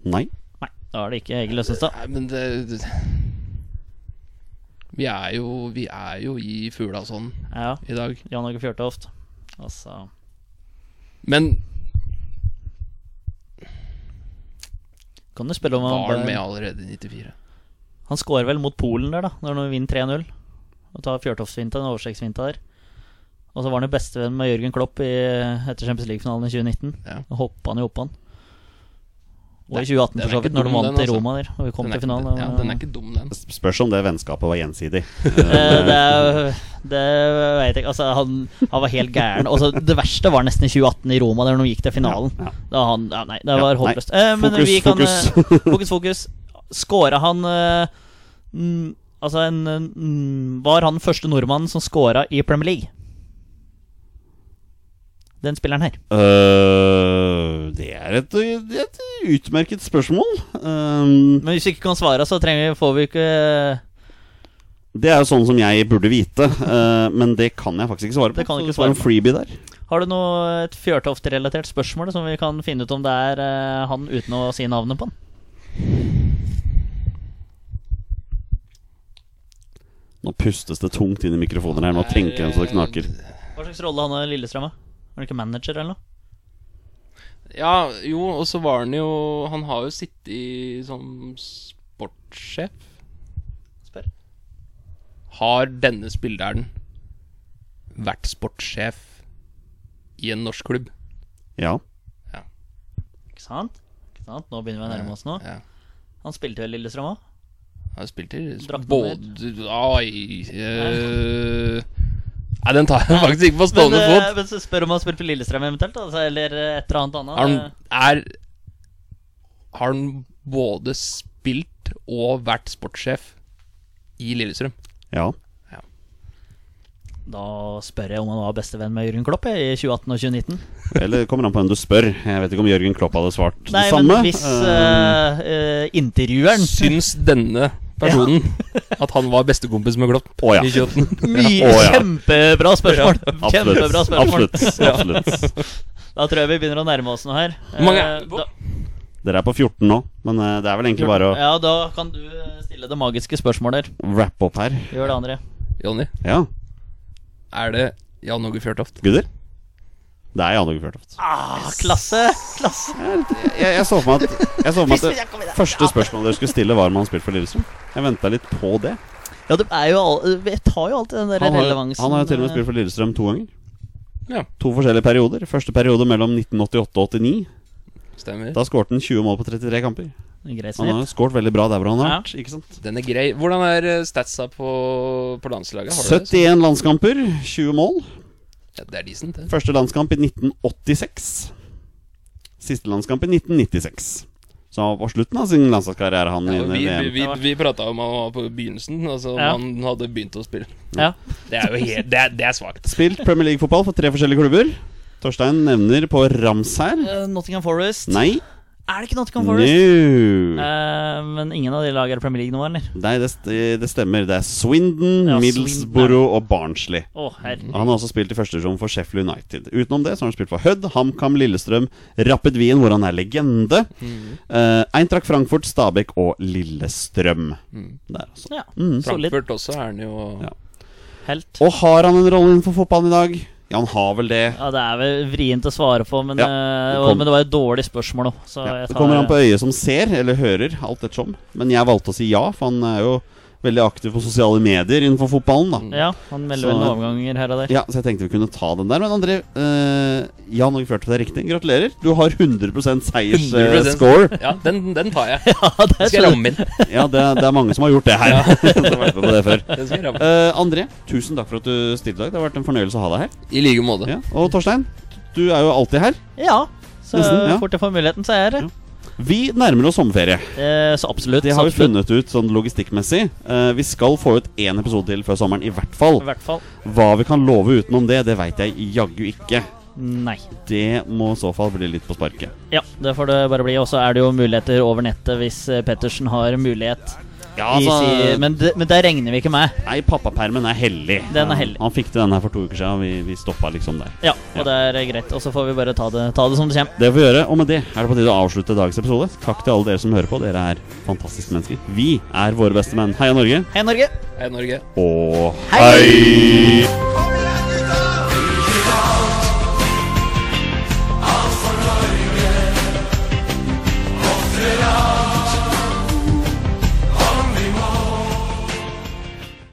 [0.02, 0.24] Nei.
[0.60, 1.94] Nei, da er det ikke Egil Østenstad.
[1.94, 2.80] Nei, men det, det
[4.98, 8.16] Vi er jo Vi er jo i Fulasånd Ja, i dag.
[8.32, 9.08] Jan Åge Fjørtoft.
[9.60, 10.08] Altså
[11.22, 11.52] Men
[15.36, 17.30] Kan du spille om var han han med allerede i 94?
[18.10, 19.86] Han scorer vel mot Polen der, da, når han vinner
[20.18, 20.24] 3-0.
[20.96, 22.58] Og tar Fjørtoftsfinta, den oversiktsfinta der.
[23.54, 25.10] Og så var han jo bestevenn med Jørgen Klopp i,
[25.70, 26.96] etter Champions League-finalen i 2019.
[27.06, 27.20] Ja.
[27.30, 28.12] Og hoppa han jo oppå han.
[29.70, 31.14] Og i 2018, er for så vidt, når de vant i altså.
[31.14, 31.48] Roma der.
[31.54, 32.38] Og vi kom Den er, til finalen.
[32.42, 33.28] ja, den er ikke dum, den.
[33.54, 35.02] Spørs om det vennskapet var gjensidig.
[35.60, 36.58] Eh, det er,
[36.90, 37.02] det
[37.60, 37.92] vet jeg ikke.
[37.92, 38.32] Altså, han,
[38.72, 39.46] han var helt gæren.
[39.50, 42.32] Også, det verste var nesten i 2018 i Roma, der de gikk til finalen.
[42.38, 42.66] Ja, ja.
[42.72, 44.10] Da han, ja, nei, det var håpløst.
[44.10, 45.14] Eh, men Fokus, vi kan, fokus.
[45.30, 46.24] eh, fokus, fokus.
[46.80, 48.00] Skåra han eh,
[49.20, 52.90] Altså, en, var han første nordmannen som scora i Premier League?
[55.40, 55.94] Den spilleren her.
[56.12, 59.04] Uh, det, er et, det er et
[59.36, 60.40] utmerket spørsmål.
[60.60, 63.28] Um, Men hvis vi ikke kan svare, så vi, får vi ikke
[64.90, 68.16] det er jo sånn som jeg burde vite, øh, men det kan jeg faktisk ikke
[68.16, 68.40] svare på.
[68.40, 69.52] Det kan du ikke svare en freebie der.
[69.90, 73.86] Har du noe et Fjørtoft-relatert spørsmål som vi kan finne ut om det er eh,
[73.90, 76.19] han uten å si navnet på han?
[80.26, 81.94] Nå pustes det tungt inn i mikrofoner her.
[81.96, 83.06] Nå tenker han så det knaker.
[83.56, 84.66] Hva slags rolle han har i Lillestrøm?
[84.68, 84.72] da?
[85.14, 86.06] Er han ikke manager eller noe?
[87.56, 89.06] Ja, jo, og så var han jo
[89.50, 90.42] Han har jo sittet i
[90.86, 92.70] som sportssjef.
[93.88, 94.06] Spør.
[95.40, 96.68] Har denne spilleren
[98.00, 99.00] vært sportssjef
[100.20, 100.92] i en norsk klubb.
[101.60, 101.78] Ja.
[103.32, 103.80] Ikke sant?
[104.12, 104.46] Ikke sant?
[104.52, 105.38] Nå begynner vi å nærme oss nå.
[105.42, 105.58] Ja.
[106.22, 107.26] Han spilte vel Lillestrøm òg?
[107.96, 108.44] Har spilt i
[108.88, 110.06] både Oi
[110.52, 111.80] eh,
[112.60, 114.36] Nei, den tar jeg faktisk ikke på stående men, fot.
[114.36, 117.16] men så spør om han har spilt for Lillestrøm eventuelt, altså, eller et eller annet
[117.22, 117.36] annet.
[117.38, 117.70] Har han, Eh,
[118.10, 118.22] er,
[119.80, 120.02] har han
[120.44, 123.30] både spilt og vært sportssjef
[124.20, 124.74] i Lillestrøm?
[125.16, 125.30] ja.
[127.30, 130.56] Da spør jeg om han var bestevenn med Jørgen Klopp i 2018 og 2019.
[130.98, 132.08] Eller kommer an på hvem du spør.
[132.10, 134.16] Jeg vet ikke om Jørgen Klopp hadde svart Nei, det samme.
[134.16, 137.68] men hvis uh, eh, eh, intervjueren Syns denne
[138.00, 138.42] personen
[139.04, 140.64] at han var bestekompis med Klopp oh, ja.
[140.66, 141.30] i 2018?
[141.36, 141.94] Mye oh, ja.
[141.94, 143.22] Kjempebra spørsmål!
[143.46, 144.48] Kjempebra spørsmål.
[144.50, 144.82] Absolutt.
[144.90, 145.74] absolutt.
[146.16, 147.54] Da tror jeg vi begynner å nærme oss noe her.
[147.78, 148.42] Mange Eh, er på?
[148.42, 148.88] da-
[149.20, 151.74] Dere er på 14 nå, men eh, det er vel egentlig bare å Ja, da
[151.94, 153.92] kan du eh, stille det magiske spørsmålet.
[154.02, 154.74] Wrap opp her.
[154.90, 155.36] Gjør det, André.
[155.84, 156.42] Jonny, Ja,
[157.52, 157.84] er det
[158.22, 159.00] Jan Åge Fjørtoft?
[159.02, 159.28] gutter?
[160.30, 161.16] Det er Jan Åge Fjørtoft.
[161.18, 162.20] Ah, klasse!
[162.60, 162.94] Klasse!
[163.58, 166.38] Jeg, jeg så for meg at, jeg så for meg at det første spørsmålet dere
[166.38, 167.64] skulle stille, var om han spilte for Lillestrøm.
[167.96, 168.92] Jeg venta litt på det.
[169.50, 172.02] Ja, det er jo all, Jeg tar jo alltid den der Han har, relevansen.
[172.04, 173.48] han har jo til og med eh, spilt for Lillestrøm to ganger.
[174.30, 175.42] Ja, To forskjellige perioder.
[175.50, 177.46] Første periode mellom 1988 og 89.
[178.20, 178.52] stemmer.
[178.54, 180.12] Da skårte han 20 mål på 33 kamper.
[180.40, 182.20] Han har skåret veldig bra der hvor han har Ja.
[182.22, 182.32] vært.
[182.40, 182.78] Ikke sant?
[182.82, 183.26] Den er grei.
[183.36, 185.92] Hvordan er eh, statsa på, på landslaget?
[185.92, 186.30] Har du det?
[186.32, 188.00] 71 landskamper, 20 mål.
[188.78, 189.48] Ja, det er decent, det.
[189.52, 191.52] Første landskamp i 1986.
[192.60, 194.26] Siste landskamp i 1996.
[194.70, 197.04] Så han var på slutten av sin landslagskarriere, han Ja, i vi VM.
[197.04, 199.50] vi, vi, vi prata om han var på begynnelsen, altså Ja.
[199.56, 200.64] han hadde begynt å spille.
[200.96, 201.12] Ja.
[201.50, 202.86] Det er jo helt Det er, det er svakt.
[202.88, 204.70] Spilt Premier League-fotball for tre forskjellige klubber.
[205.20, 206.96] Torstein nevner på rams her.
[206.96, 208.08] Eh, Nottingham Forest.
[208.08, 208.38] Nei.
[208.90, 209.52] Er det ikke Nottingham No.
[209.52, 210.60] Forest?
[210.66, 212.82] Eh, men ingen av de lagene er Premier League nå, eller?
[212.98, 214.24] Nei, det, st- det stemmer.
[214.26, 217.04] Det er Swindon, Ja, Middlesbrough og Barnsley.
[217.14, 217.30] Oh.
[217.44, 219.68] Han har også spilt i første divisjon for Sheffield United.
[219.70, 221.86] Utenom det så har han spilt for Hødd, HamKam, Lillestrøm,
[222.30, 223.84] Rapid Wien, hvor han er legende.
[224.02, 227.52] Eh, Eintracht Frankfurt, Stabæk og Lillestrøm.
[228.10, 228.50] Der, altså.
[228.58, 228.98] Ja, Mm.
[229.06, 230.50] Frankfurt også er han jo Ja.
[231.28, 231.46] Helt.
[231.60, 233.46] Og har han en rolle innenfor fotballen i dag?
[233.70, 234.40] Ja, han har vel det.
[234.58, 237.34] Ja, det er vel vrient å svare på, men, Ja, eh, det kom- men det
[237.36, 238.38] var et dårlig spørsmål òg.
[238.56, 238.86] Ja, tar...
[238.88, 241.36] det kommer an på øyet som ser, eller hører, alt ettersom.
[241.54, 243.12] Men jeg valgte å si ja, for han er jo
[243.64, 245.90] veldig aktiv på sosiale medier innenfor fotballen.
[245.90, 247.72] da Ja, han melder Så- vel noen overganger her og der.
[247.74, 248.98] Ja, Så jeg tenkte vi kunne ta den der.
[249.00, 251.44] Men André, uh, Jan Fjørtoft er riktig.
[251.46, 251.90] Gratulerer.
[252.02, 252.72] Du har 100
[253.04, 253.82] seiersscore.
[253.84, 253.92] 100%.
[253.92, 255.40] score Ja, den, den tar jeg.
[255.60, 256.56] Ja, det skal jeg ramme inn.
[256.96, 258.42] ja, det, det er mange som har gjort det her.
[258.72, 259.62] som har vært med på det før.
[259.76, 260.20] Den skal jeg ramme.
[260.24, 262.32] Eh, André, tusen takk for at du stilte i dag.
[262.32, 263.30] Det har vært en fornøyelse å ha deg her.
[263.52, 264.08] I like måte.
[264.08, 264.20] Ja.
[264.32, 264.86] Og Torstein,
[265.36, 266.14] du er jo alltid her.
[266.40, 266.62] Ja,
[267.04, 267.58] så Nesten, ja.
[267.60, 268.62] fort jeg får muligheten, så er jeg her.
[268.62, 268.68] Ja.
[269.20, 270.38] Vi nærmer oss sommerferie.
[270.56, 271.44] Eh, så absolutt.
[271.44, 272.06] Det har vi absolutt.
[272.06, 273.26] funnet ut sånn logistikkmessig.
[273.44, 276.22] Eh, vi skal få ut én episode til før sommeren, i hvert fall.
[276.22, 276.62] I hvert fall.
[276.96, 279.62] Hva vi kan love utenom det, det veit jeg jaggu ikke.
[280.00, 280.38] Nei.
[280.68, 282.54] Det må i så fall bli litt på sparket.
[282.72, 283.76] Ja, det får det bare bli.
[283.80, 287.18] Og så er det jo muligheter over nettet hvis eh, Pettersen har mulighet.
[287.60, 289.74] Ja, altså, men, det, men det regner vi ikke med.
[289.86, 291.18] Nei, pappapermen er hellig.
[291.34, 291.76] Den er hellig.
[291.82, 294.14] Han fikk til den her for to uker siden, og vi, vi stoppa liksom der.
[294.24, 295.34] Ja, og det er greit.
[295.36, 296.96] Og så får vi bare ta det, ta det som det kommer.
[297.00, 299.30] Det får vi gjøre, og med det er det på tide å avslutte dagens episode.
[299.44, 300.40] Takk til alle dere som hører på.
[300.42, 301.84] Dere er fantastiske mennesker.
[301.98, 303.14] Vi er våre beste menn.
[303.20, 304.08] Heia Norge, Hei, Norge!
[304.40, 304.80] Hei, Norge.
[304.96, 305.84] og Hei!
[306.88, 307.69] hei!